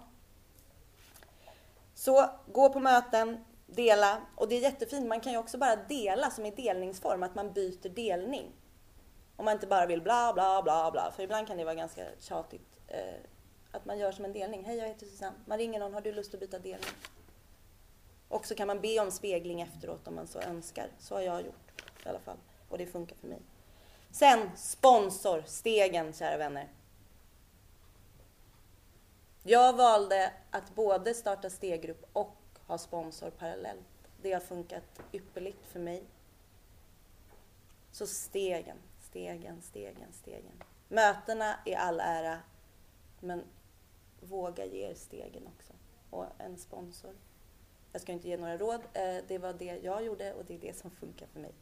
Så 1.94 2.30
gå 2.48 2.70
på 2.70 2.80
möten, 2.80 3.46
dela. 3.66 4.22
Och 4.36 4.50
det 4.50 4.56
är 4.56 4.62
jättefint, 4.62 5.08
man 5.08 5.22
kan 5.22 5.32
ju 5.32 5.38
också 5.38 5.58
bara 5.58 5.76
dela 5.76 6.30
som 6.30 6.46
i 6.46 6.52
delningsform, 6.52 7.24
att 7.24 7.36
man 7.36 7.54
byter 7.54 7.90
delning. 7.90 8.52
Om 9.40 9.46
man 9.46 9.54
inte 9.54 9.68
bara 9.68 9.86
vill 9.86 10.02
bla 10.02 10.34
bla 10.34 10.62
bla 10.62 10.92
bla, 10.92 11.12
för 11.12 11.24
ibland 11.24 11.48
kan 11.48 11.58
det 11.58 11.66
vara 11.66 11.76
ganska 11.76 12.06
tjatigt. 12.20 12.80
Eh, 12.88 13.16
att 13.72 13.86
man 13.86 14.00
gör 14.00 14.12
som 14.12 14.26
en 14.26 14.34
delning. 14.34 14.66
Hej, 14.66 14.78
jag 14.78 14.88
heter 14.88 15.06
Susanne. 15.06 15.36
Man 15.46 15.58
ringer 15.58 15.80
någon, 15.80 15.94
har 15.94 16.02
du 16.02 16.12
lust 16.12 16.34
att 16.34 16.40
byta 16.40 16.60
delning? 16.60 16.90
Och 18.28 18.46
så 18.46 18.56
kan 18.56 18.68
man 18.68 18.82
be 18.82 19.00
om 19.00 19.12
spegling 19.12 19.62
efteråt 19.62 20.08
om 20.08 20.16
man 20.16 20.28
så 20.28 20.40
önskar. 20.40 20.90
Så 21.00 21.16
har 21.16 21.22
jag 21.22 21.46
gjort 21.46 21.84
i 22.06 22.10
alla 22.10 22.20
fall. 22.20 22.38
Och 22.70 22.78
det 22.78 22.86
funkar 22.86 23.16
för 23.16 23.28
mig. 23.28 23.42
Sen 24.12 24.58
sponsor, 24.58 25.44
stegen 25.46 26.14
kära 26.14 26.38
vänner. 26.38 26.68
Jag 29.44 29.74
valde 29.74 30.34
att 30.52 30.76
både 30.76 31.14
starta 31.14 31.50
steggrupp 31.50 32.10
och 32.14 32.38
ha 32.68 32.78
sponsor 32.78 33.30
parallellt. 33.30 34.10
Det 34.22 34.34
har 34.34 34.42
funkat 34.42 35.02
ypperligt 35.12 35.66
för 35.66 35.80
mig. 35.80 36.04
Så 37.92 38.08
stegen, 38.08 38.78
stegen, 39.10 39.62
stegen, 39.62 40.14
stegen. 40.14 40.64
Mötena 40.88 41.56
är 41.66 41.76
all 41.76 42.00
ära, 42.00 42.40
men 43.20 43.44
våga 44.20 44.66
ge 44.66 44.90
er 44.90 44.94
stegen 44.94 45.48
också. 45.48 45.74
Och 46.10 46.26
en 46.38 46.58
sponsor. 46.58 47.16
Jag 47.92 48.02
ska 48.02 48.12
inte 48.12 48.30
ge 48.30 48.38
några 48.38 48.58
råd. 48.58 48.82
Eh, 48.94 49.18
det 49.28 49.38
var 49.38 49.54
det 49.54 49.80
jag 49.84 50.04
gjorde 50.04 50.34
och 50.34 50.46
det 50.46 50.56
är 50.56 50.60
det 50.60 50.78
som 50.78 50.92
funkar 50.92 51.28
för 51.28 51.40
mig. 51.40 51.54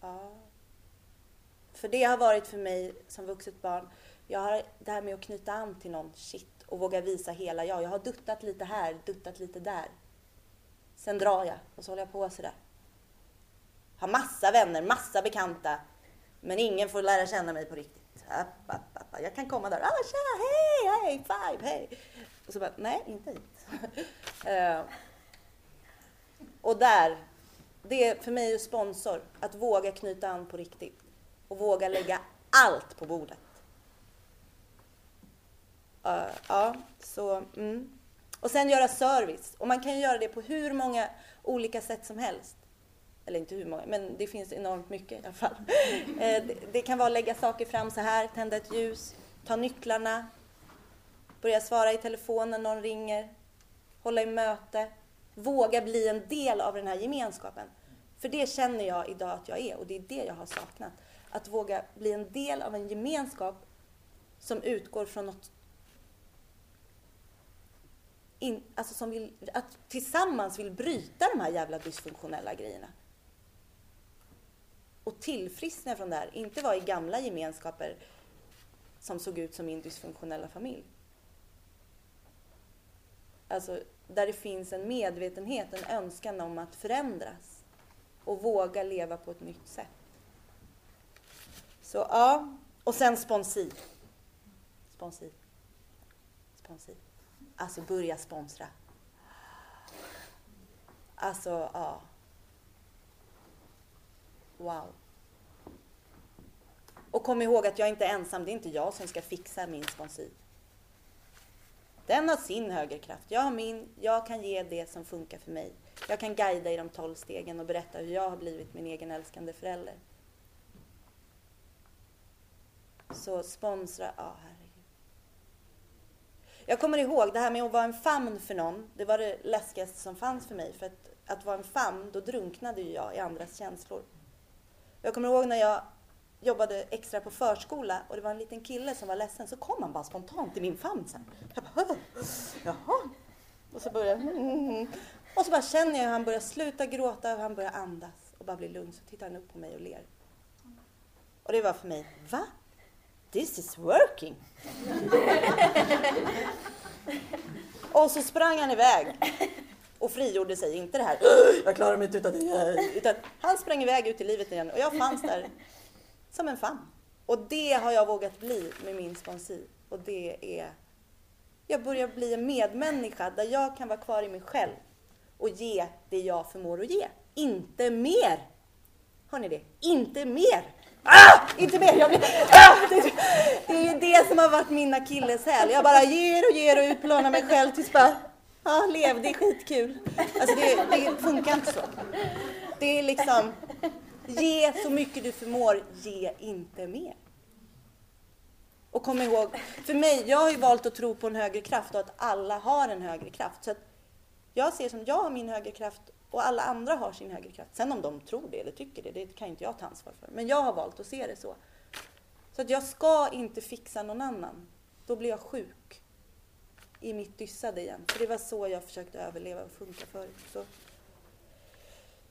Ja. 0.00 0.36
För 1.72 1.88
det 1.88 2.04
har 2.04 2.18
varit 2.18 2.46
för 2.46 2.58
mig 2.58 2.92
som 3.08 3.26
vuxet 3.26 3.62
barn, 3.62 3.88
jag 4.26 4.40
har 4.40 4.62
det 4.78 4.90
här 4.90 5.02
med 5.02 5.14
att 5.14 5.20
knyta 5.20 5.52
an 5.52 5.80
till 5.80 5.90
någon, 5.90 6.12
shit, 6.14 6.62
och 6.66 6.78
våga 6.78 7.00
visa 7.00 7.32
hela 7.32 7.64
jag. 7.64 7.82
Jag 7.82 7.88
har 7.88 7.98
duttat 7.98 8.42
lite 8.42 8.64
här, 8.64 8.96
duttat 9.04 9.38
lite 9.38 9.60
där. 9.60 9.88
Sen 10.96 11.18
drar 11.18 11.44
jag 11.44 11.58
och 11.74 11.84
så 11.84 11.90
håller 11.90 12.02
jag 12.02 12.12
på 12.12 12.30
sådär. 12.30 12.52
Har 13.98 14.08
massa 14.08 14.50
vänner, 14.50 14.82
massa 14.82 15.22
bekanta, 15.22 15.80
men 16.40 16.58
ingen 16.58 16.88
får 16.88 17.02
lära 17.02 17.26
känna 17.26 17.52
mig 17.52 17.64
på 17.64 17.74
riktigt. 17.74 18.24
Jag 19.22 19.34
kan 19.34 19.48
komma 19.48 19.70
där, 19.70 19.80
ah, 19.80 20.04
tja, 20.04 20.18
hej, 20.38 21.00
hej, 21.02 21.24
five, 21.26 21.68
hej. 21.68 21.88
Och 22.46 22.52
så 22.52 22.58
bara, 22.58 22.72
nej, 22.76 23.02
inte 23.06 23.30
hit. 23.30 23.66
uh, 24.46 24.80
och 26.60 26.78
där, 26.78 27.18
det 27.82 28.08
är 28.08 28.14
för 28.14 28.32
mig 28.32 28.54
är 28.54 28.58
sponsor, 28.58 29.22
att 29.40 29.54
våga 29.54 29.92
knyta 29.92 30.28
an 30.28 30.46
på 30.46 30.56
riktigt. 30.56 31.02
Och 31.48 31.58
våga 31.58 31.88
lägga 31.88 32.20
allt 32.50 32.96
på 32.98 33.06
bordet. 33.06 33.38
Uh, 36.06 36.30
ja, 36.48 36.74
så, 37.00 37.44
mm. 37.56 37.98
Och 38.40 38.50
sen 38.50 38.68
göra 38.68 38.88
service. 38.88 39.54
Och 39.58 39.68
man 39.68 39.82
kan 39.82 39.92
ju 39.92 39.98
göra 39.98 40.18
det 40.18 40.28
på 40.28 40.40
hur 40.40 40.72
många 40.72 41.08
olika 41.42 41.80
sätt 41.80 42.06
som 42.06 42.18
helst. 42.18 42.56
Eller 43.28 43.40
inte 43.40 43.54
hur 43.54 43.64
många, 43.64 43.86
men 43.86 44.16
det 44.18 44.26
finns 44.26 44.52
enormt 44.52 44.90
mycket 44.90 45.12
i 45.12 45.24
alla 45.24 45.34
fall. 45.34 45.54
Eh, 46.20 46.44
det 46.72 46.82
kan 46.82 46.98
vara 46.98 47.06
att 47.06 47.12
lägga 47.12 47.34
saker 47.34 47.64
fram 47.64 47.90
så 47.90 48.00
här, 48.00 48.28
tända 48.34 48.56
ett 48.56 48.74
ljus, 48.74 49.14
ta 49.44 49.56
nycklarna, 49.56 50.26
börja 51.42 51.60
svara 51.60 51.92
i 51.92 51.98
telefon 51.98 52.50
när 52.50 52.58
någon 52.58 52.82
ringer, 52.82 53.28
hålla 54.02 54.22
i 54.22 54.26
möte, 54.26 54.88
våga 55.34 55.82
bli 55.82 56.08
en 56.08 56.28
del 56.28 56.60
av 56.60 56.74
den 56.74 56.86
här 56.86 56.94
gemenskapen. 56.94 57.68
För 58.18 58.28
det 58.28 58.48
känner 58.48 58.84
jag 58.84 59.08
idag 59.08 59.30
att 59.30 59.48
jag 59.48 59.58
är 59.58 59.76
och 59.76 59.86
det 59.86 59.96
är 59.96 60.02
det 60.08 60.24
jag 60.24 60.34
har 60.34 60.46
saknat. 60.46 60.92
Att 61.30 61.48
våga 61.48 61.82
bli 61.94 62.12
en 62.12 62.32
del 62.32 62.62
av 62.62 62.74
en 62.74 62.88
gemenskap 62.88 63.66
som 64.38 64.62
utgår 64.62 65.06
från 65.06 65.26
något 65.26 65.50
in, 68.38 68.62
alltså 68.74 68.94
som 68.94 69.10
vill, 69.10 69.32
att 69.54 69.78
tillsammans 69.88 70.58
vill 70.58 70.70
bryta 70.70 71.26
de 71.34 71.40
här 71.40 71.50
jävla 71.50 71.78
dysfunktionella 71.78 72.54
grejerna 72.54 72.86
och 75.08 75.20
tillfriskna 75.20 75.96
från 75.96 76.10
det 76.10 76.16
här. 76.16 76.30
Inte 76.32 76.62
vara 76.62 76.76
i 76.76 76.80
gamla 76.80 77.20
gemenskaper 77.20 77.96
som 79.00 79.18
såg 79.18 79.38
ut 79.38 79.54
som 79.54 79.66
min 79.66 79.82
dysfunktionella 79.82 80.48
familj. 80.48 80.84
Alltså, 83.48 83.80
där 84.08 84.26
det 84.26 84.32
finns 84.32 84.72
en 84.72 84.88
medvetenhet, 84.88 85.68
en 85.72 85.96
önskan 85.96 86.40
om 86.40 86.58
att 86.58 86.74
förändras 86.74 87.64
och 88.24 88.42
våga 88.42 88.82
leva 88.82 89.16
på 89.16 89.30
ett 89.30 89.40
nytt 89.40 89.68
sätt. 89.68 89.86
Så 91.82 91.98
ja, 91.98 92.56
och 92.84 92.94
sen 92.94 93.16
sponsi. 93.16 93.70
Sponsi. 94.94 95.30
Sponsi. 96.54 96.94
Alltså 97.56 97.80
börja 97.80 98.16
sponsra. 98.16 98.66
Alltså, 101.14 101.70
ja. 101.72 102.00
Wow. 104.58 104.92
Och 107.10 107.22
kom 107.22 107.42
ihåg 107.42 107.66
att 107.66 107.78
jag 107.78 107.88
inte 107.88 108.04
är 108.04 108.14
ensam. 108.14 108.44
Det 108.44 108.50
är 108.50 108.52
inte 108.52 108.68
jag 108.68 108.94
som 108.94 109.06
ska 109.06 109.22
fixa 109.22 109.66
min 109.66 109.84
sponsor. 109.84 110.26
Den 112.06 112.28
har 112.28 112.36
sin 112.36 112.70
högerkraft. 112.70 113.24
Jag 113.28 113.40
har 113.40 113.50
min. 113.50 113.88
Jag 114.00 114.26
kan 114.26 114.42
ge 114.42 114.62
det 114.62 114.90
som 114.90 115.04
funkar 115.04 115.38
för 115.38 115.50
mig. 115.50 115.72
Jag 116.08 116.20
kan 116.20 116.34
guida 116.34 116.72
i 116.72 116.76
de 116.76 116.88
tolv 116.88 117.14
stegen 117.14 117.60
och 117.60 117.66
berätta 117.66 117.98
hur 117.98 118.14
jag 118.14 118.30
har 118.30 118.36
blivit 118.36 118.74
min 118.74 118.86
egen 118.86 119.10
älskande 119.10 119.52
förälder. 119.52 119.94
Så 123.10 123.42
sponsra, 123.42 124.10
ja 124.16 124.36
herregud. 124.42 124.84
Jag 126.66 126.80
kommer 126.80 126.98
ihåg 126.98 127.32
det 127.32 127.40
här 127.40 127.50
med 127.50 127.62
att 127.62 127.72
vara 127.72 127.84
en 127.84 127.94
famn 127.94 128.40
för 128.40 128.54
någon. 128.54 128.90
Det 128.96 129.04
var 129.04 129.18
det 129.18 129.38
läskigaste 129.44 129.98
som 129.98 130.16
fanns 130.16 130.46
för 130.46 130.54
mig. 130.54 130.72
För 130.72 130.86
att, 130.86 130.92
att 131.26 131.44
vara 131.44 131.56
en 131.56 131.64
famn, 131.64 132.10
då 132.12 132.20
drunknade 132.20 132.80
ju 132.80 132.92
jag 132.92 133.16
i 133.16 133.18
andras 133.18 133.56
känslor. 133.56 134.02
Jag 135.02 135.14
kommer 135.14 135.28
ihåg 135.28 135.46
när 135.46 135.56
jag 135.56 135.82
jobbade 136.40 136.82
extra 136.90 137.20
på 137.20 137.30
förskola 137.30 138.02
och 138.08 138.16
det 138.16 138.22
var 138.22 138.30
en 138.30 138.38
liten 138.38 138.60
kille 138.60 138.94
som 138.94 139.08
var 139.08 139.16
ledsen 139.16 139.48
så 139.48 139.56
kom 139.56 139.82
han 139.82 139.92
bara 139.92 140.04
spontant 140.04 140.56
i 140.56 140.60
min 140.60 140.76
famn 140.76 141.08
sen. 141.08 141.24
Jag 141.54 141.64
bara, 141.74 141.96
jaha. 142.64 143.10
Och 143.72 143.82
så 143.82 143.90
började 143.90 144.22
mm. 144.22 144.86
Och 145.34 145.44
så 145.44 145.50
bara 145.50 145.62
känner 145.62 145.94
jag 145.94 146.04
hur 146.04 146.12
han 146.12 146.24
börjar 146.24 146.40
sluta 146.40 146.86
gråta 146.86 147.34
och 147.34 147.40
han 147.40 147.54
börjar 147.54 147.72
andas 147.72 148.34
och 148.38 148.44
bara 148.44 148.56
blir 148.56 148.68
lugn. 148.68 148.92
Så 148.92 149.04
tittar 149.10 149.26
han 149.26 149.36
upp 149.36 149.52
på 149.52 149.58
mig 149.58 149.74
och 149.74 149.80
ler. 149.80 150.02
Och 151.42 151.52
det 151.52 151.62
var 151.62 151.72
för 151.72 151.88
mig, 151.88 152.06
va? 152.30 152.46
This 153.30 153.58
is 153.58 153.78
working! 153.78 154.36
och 157.92 158.10
så 158.10 158.22
sprang 158.22 158.58
han 158.58 158.70
iväg 158.70 159.16
och 159.98 160.10
frigjorde 160.10 160.56
sig. 160.56 160.76
Inte 160.76 160.98
det 160.98 161.04
här, 161.04 161.18
jag 161.64 161.76
klarar 161.76 161.96
mig 161.96 162.06
inte 162.06 162.18
utan 162.18 162.32
dig! 162.32 162.92
Utan 162.96 163.14
han 163.40 163.58
sprang 163.58 163.82
iväg 163.82 164.06
ut 164.06 164.20
i 164.20 164.24
livet 164.24 164.52
igen 164.52 164.70
och 164.70 164.78
jag 164.78 164.98
fanns 164.98 165.22
där 165.22 165.46
som 166.30 166.48
en 166.48 166.56
fan. 166.56 166.78
Och 167.26 167.38
det 167.48 167.72
har 167.72 167.92
jag 167.92 168.06
vågat 168.06 168.40
bli 168.40 168.72
med 168.84 168.96
min 168.96 169.16
sponsor. 169.16 169.58
Och 169.88 169.98
det 169.98 170.58
är... 170.58 170.72
Jag 171.66 171.82
börjar 171.82 172.08
bli 172.08 172.34
en 172.34 172.46
medmänniska 172.46 173.30
där 173.30 173.44
jag 173.44 173.76
kan 173.76 173.88
vara 173.88 174.00
kvar 174.00 174.22
i 174.22 174.28
mig 174.28 174.40
själv 174.40 174.72
och 175.38 175.48
ge 175.48 175.86
det 176.10 176.18
jag 176.18 176.52
förmår 176.52 176.82
att 176.82 176.90
ge. 176.90 177.08
Inte 177.34 177.90
mer! 177.90 178.46
Hör 179.30 179.38
ni 179.38 179.48
det? 179.48 179.60
Inte 179.80 180.24
mer! 180.24 180.62
Ah! 181.02 181.40
Inte 181.56 181.78
mer! 181.78 181.96
Jag 181.98 182.10
blir, 182.10 182.20
ah! 182.50 182.76
det, 182.90 183.12
det 183.66 183.72
är 183.72 183.94
ju 183.94 184.00
det 184.00 184.28
som 184.28 184.38
har 184.38 184.48
varit 184.48 184.70
min 184.70 184.94
akilleshäl. 184.94 185.70
Jag 185.70 185.84
bara 185.84 186.02
ger 186.02 186.50
och 186.50 186.56
ger 186.56 186.78
och 186.78 186.90
utplånar 186.90 187.30
mig 187.30 187.42
själv 187.48 187.70
tills 187.70 187.92
bara, 187.92 188.16
ja, 188.68 188.86
lev, 188.86 189.22
det 189.22 189.28
är 189.28 189.34
skitkul. 189.34 189.98
Alltså 190.16 190.56
det, 190.56 190.86
det 190.90 191.16
funkar 191.16 191.54
inte 191.54 191.72
så. 191.72 191.80
Det 192.78 192.98
är 192.98 193.02
liksom, 193.02 193.52
ge 194.26 194.72
så 194.82 194.90
mycket 194.90 195.24
du 195.24 195.32
förmår, 195.32 195.82
ge 195.94 196.32
inte 196.38 196.86
mer. 196.86 197.16
Och 198.90 199.02
kom 199.02 199.20
ihåg, 199.20 199.56
för 199.84 199.94
mig, 199.94 200.24
jag 200.26 200.38
har 200.38 200.50
ju 200.50 200.56
valt 200.56 200.86
att 200.86 200.94
tro 200.94 201.14
på 201.14 201.26
en 201.26 201.36
högre 201.36 201.60
kraft 201.60 201.94
och 201.94 202.00
att 202.00 202.14
alla 202.16 202.58
har 202.58 202.88
en 202.88 203.02
högre 203.02 203.30
kraft. 203.30 203.64
Så 203.64 203.70
att 203.70 203.78
jag 204.54 204.72
ser 204.72 204.88
som 204.88 205.04
jag 205.04 205.22
har 205.22 205.30
min 205.30 205.48
högre 205.48 205.70
kraft 205.70 206.02
och 206.30 206.46
alla 206.46 206.62
andra 206.62 206.94
har 206.94 207.12
sin 207.12 207.30
högre 207.30 207.50
kraft. 207.50 207.76
Sen 207.76 207.92
om 207.92 208.02
de 208.02 208.20
tror 208.20 208.48
det 208.50 208.60
eller 208.60 208.72
tycker 208.72 209.02
det, 209.02 209.10
det 209.10 209.26
kan 209.26 209.48
inte 209.48 209.64
jag 209.64 209.78
ta 209.78 209.86
ansvar 209.86 210.12
för. 210.20 210.28
Men 210.32 210.46
jag 210.46 210.62
har 210.62 210.72
valt 210.72 211.00
att 211.00 211.06
se 211.06 211.26
det 211.26 211.36
så. 211.36 211.54
Så 212.52 212.62
att 212.62 212.70
jag 212.70 212.82
ska 212.82 213.28
inte 213.32 213.60
fixa 213.60 214.02
någon 214.02 214.20
annan. 214.20 214.68
Då 215.06 215.16
blir 215.16 215.30
jag 215.30 215.40
sjuk 215.40 215.77
i 217.00 217.12
mitt 217.12 217.38
dyssade 217.38 217.80
igen. 217.80 218.04
För 218.08 218.18
det 218.18 218.26
var 218.26 218.38
så 218.38 218.68
jag 218.68 218.84
försökte 218.84 219.20
överleva 219.20 219.62
och 219.62 219.70
funka 219.70 220.06
förut. 220.06 220.36
Så. 220.52 220.64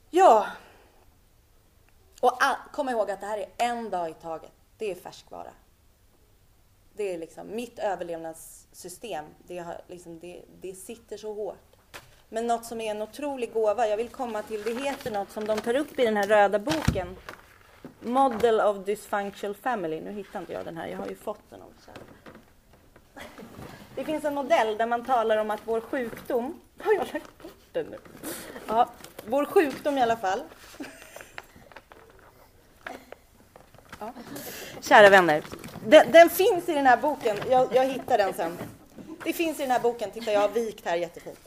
Ja. 0.09 0.47
Och 2.21 2.39
kom 2.71 2.89
ihåg 2.89 3.11
att 3.11 3.19
det 3.19 3.27
här 3.27 3.37
är 3.37 3.49
en 3.57 3.89
dag 3.89 4.09
i 4.09 4.13
taget. 4.13 4.51
Det 4.77 4.91
är 4.91 4.95
färskvara. 4.95 5.51
Det 6.93 7.13
är 7.13 7.17
liksom 7.17 7.55
mitt 7.55 7.79
överlevnadssystem. 7.79 9.25
Det, 9.47 9.57
har 9.57 9.81
liksom, 9.87 10.19
det, 10.19 10.41
det 10.61 10.73
sitter 10.73 11.17
så 11.17 11.33
hårt. 11.33 11.77
Men 12.29 12.47
något 12.47 12.65
som 12.65 12.81
är 12.81 12.91
en 12.91 13.01
otrolig 13.01 13.53
gåva, 13.53 13.87
jag 13.87 13.97
vill 13.97 14.09
komma 14.09 14.43
till, 14.43 14.63
det 14.63 14.73
heter 14.73 15.11
något 15.11 15.31
som 15.31 15.47
de 15.47 15.59
tar 15.59 15.75
upp 15.75 15.99
i 15.99 16.05
den 16.05 16.17
här 16.17 16.27
röda 16.27 16.59
boken. 16.59 17.17
Model 18.01 18.61
of 18.61 18.85
Dysfunctional 18.85 19.55
Family. 19.55 20.01
Nu 20.01 20.11
hittar 20.11 20.39
inte 20.39 20.53
jag 20.53 20.65
den 20.65 20.77
här, 20.77 20.87
jag 20.87 20.97
har 20.97 21.07
ju 21.07 21.15
fått 21.15 21.49
den 21.49 21.61
också. 21.61 21.91
Det 23.97 24.03
finns 24.03 24.25
en 24.25 24.35
modell 24.35 24.77
där 24.77 24.85
man 24.85 25.05
talar 25.05 25.37
om 25.37 25.51
att 25.51 25.61
vår 25.65 25.81
sjukdom... 25.81 26.61
Har 26.79 26.93
jag 26.93 27.13
lagt 27.13 27.43
bort 27.43 27.63
den 27.71 27.85
nu? 27.85 27.97
Ja, 28.67 28.89
vår 29.25 29.45
sjukdom 29.45 29.97
i 29.97 30.01
alla 30.01 30.17
fall. 30.17 30.43
Ja. 33.99 34.13
Kära 34.81 35.09
vänner, 35.09 35.43
den, 35.85 36.11
den, 36.11 36.29
finns 36.29 36.69
i 36.69 36.73
den 36.73 36.85
här 36.85 36.97
boken. 36.97 37.37
Jag, 37.49 37.75
jag 37.75 37.85
hittar 37.85 38.17
den 38.17 38.33
sen. 38.33 38.57
Det 39.23 39.33
finns 39.33 39.59
i 39.59 39.61
den 39.61 39.71
här 39.71 39.79
boken. 39.79 40.11
Titta, 40.11 40.31
jag 40.31 40.41
har 40.41 40.49
vikt 40.49 40.85
här 40.85 40.95
jättefint. 40.95 41.39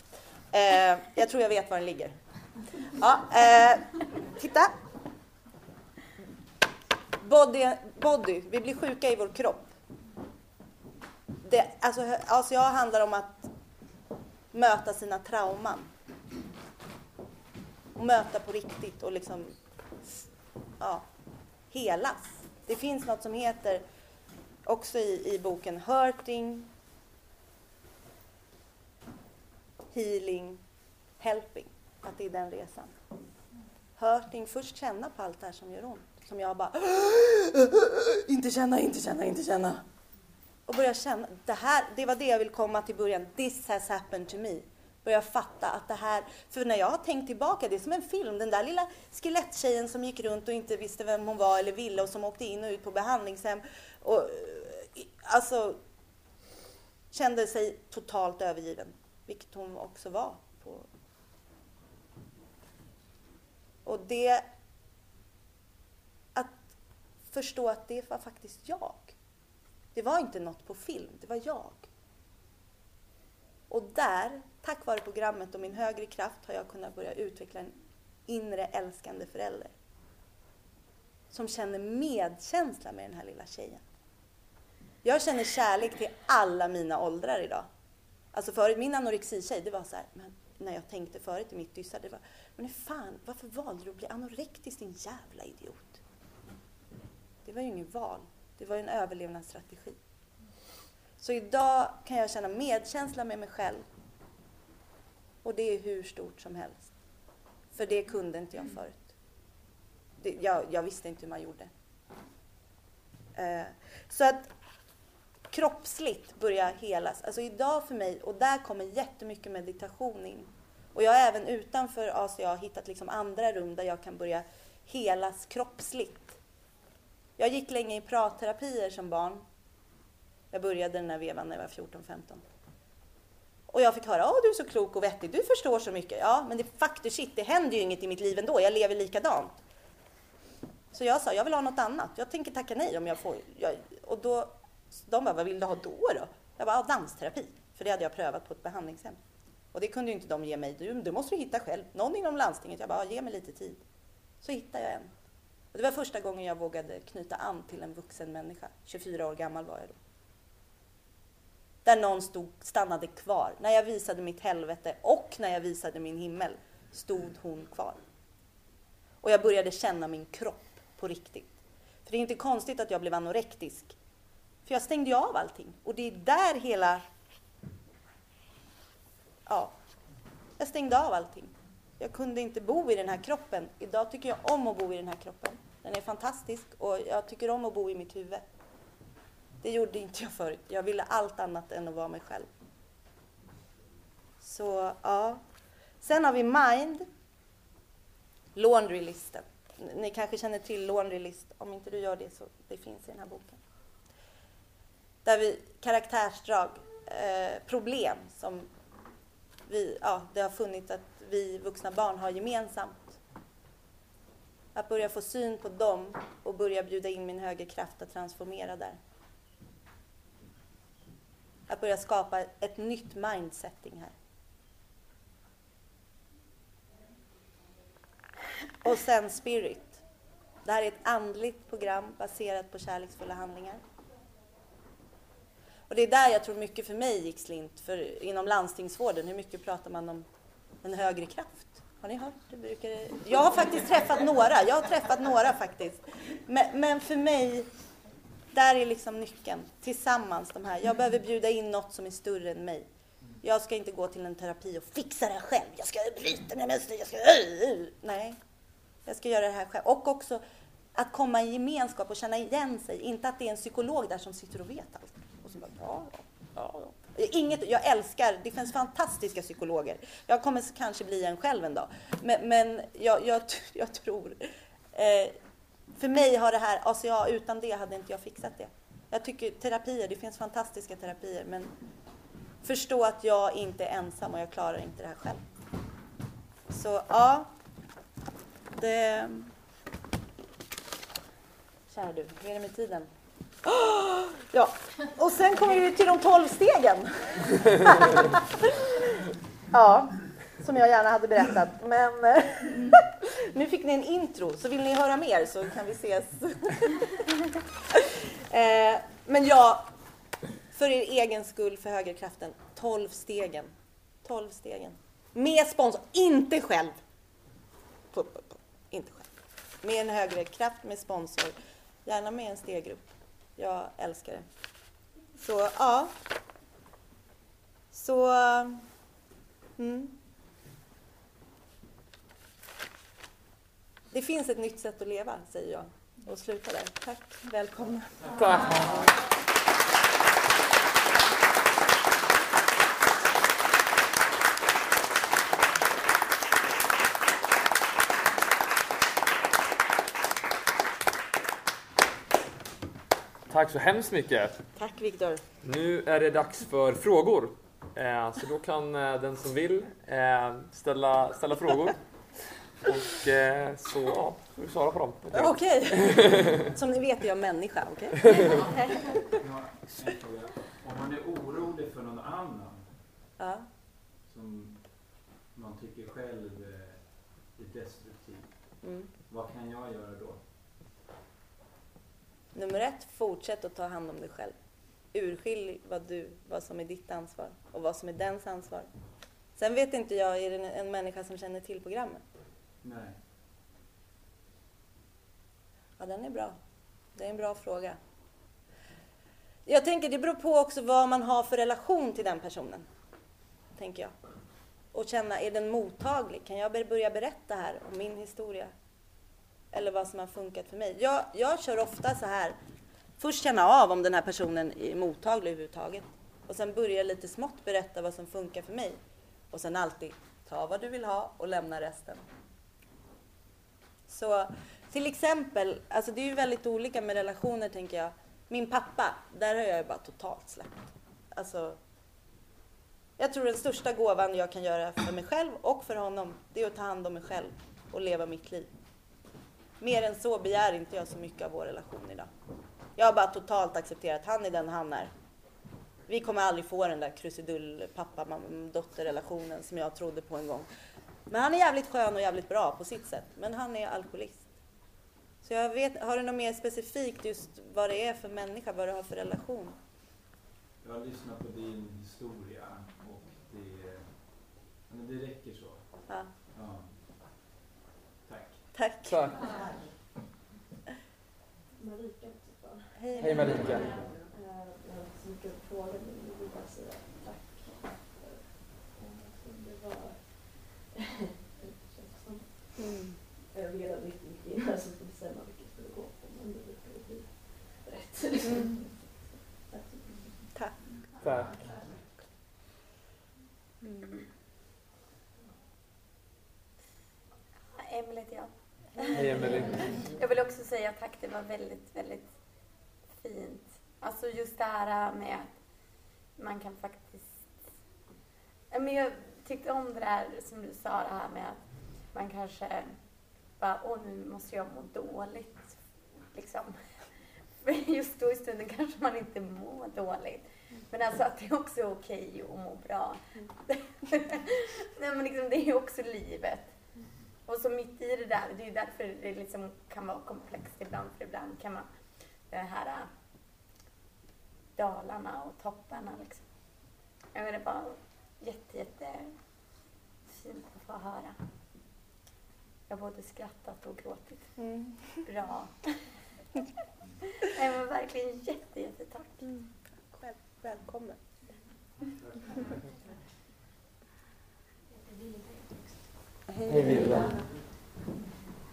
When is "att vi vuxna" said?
210.90-211.90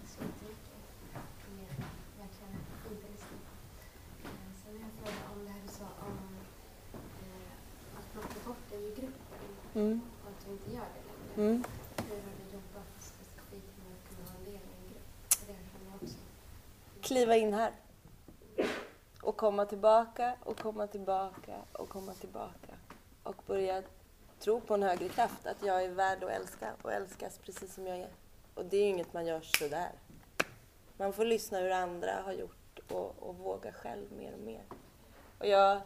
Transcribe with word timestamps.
Så 0.05 0.19
jag 0.23 0.33
tänker 0.39 0.75
mer 1.57 1.73
verkligen 2.19 2.53
fint 2.83 3.03
att 3.03 3.11
lyssna 3.11 3.37
på. 3.45 3.51
Eh, 4.23 4.29
Sen 4.63 4.73
har 4.73 4.79
jag 4.79 4.89
en 4.89 4.97
fråga 4.97 5.33
om 5.33 5.45
det 5.45 5.51
här 5.51 5.61
du 5.65 5.69
sa 5.73 5.85
om 6.07 6.17
eh, 7.23 7.51
att 7.99 8.11
plocka 8.13 8.47
bort 8.47 8.69
dig 8.69 8.83
i 8.87 8.95
gruppen 9.01 9.13
Mm. 9.75 10.01
och 10.23 10.29
att 10.29 10.45
du 10.45 10.51
inte 10.51 10.71
gör 10.71 10.87
det 10.95 11.03
längre. 11.09 11.49
Mm. 11.49 11.63
Hur 12.09 12.15
har 12.15 12.33
du 12.39 12.45
jobbat 12.57 12.91
specifikt 12.99 13.71
med 13.77 13.87
att 13.95 14.03
kunna 14.09 14.23
vara 14.29 14.37
en 14.39 14.45
del 14.45 14.53
i 14.53 14.75
en 14.77 14.89
grupp? 14.91 15.33
För 15.37 15.45
det 15.47 15.53
kan 15.71 15.81
man 15.89 15.93
också. 16.01 16.17
Kliva 17.17 17.35
in 17.35 17.53
här. 17.53 17.71
Och 19.21 19.37
komma 19.37 19.65
tillbaka 19.65 20.35
och 20.43 20.59
komma 20.59 20.87
tillbaka 20.87 21.55
och 21.71 21.89
komma 21.89 22.13
tillbaka. 22.13 22.73
Och 23.23 23.35
börja 23.47 23.83
tro 24.39 24.59
på 24.59 24.73
en 24.73 24.83
högre 24.83 25.09
kraft, 25.09 25.47
att 25.47 25.65
jag 25.65 25.83
är 25.83 25.89
värd 25.89 26.23
att 26.23 26.29
älska 26.29 26.73
och 26.81 26.93
älskas 26.93 27.37
precis 27.37 27.73
som 27.73 27.87
jag 27.87 27.97
är. 27.97 28.09
Och 28.53 28.65
det 28.65 28.77
är 28.77 28.81
ju 28.81 28.89
inget 28.89 29.13
man 29.13 29.25
gör 29.25 29.41
sådär. 29.41 29.91
Man 30.97 31.13
får 31.13 31.25
lyssna 31.25 31.59
hur 31.59 31.71
andra 31.71 32.11
har 32.25 32.33
gjort 32.33 32.79
och, 32.91 33.15
och 33.19 33.35
våga 33.35 33.71
själv 33.73 34.11
mer 34.17 34.33
och 34.33 34.45
mer. 34.45 34.63
Och 35.39 35.47
jag... 35.47 35.81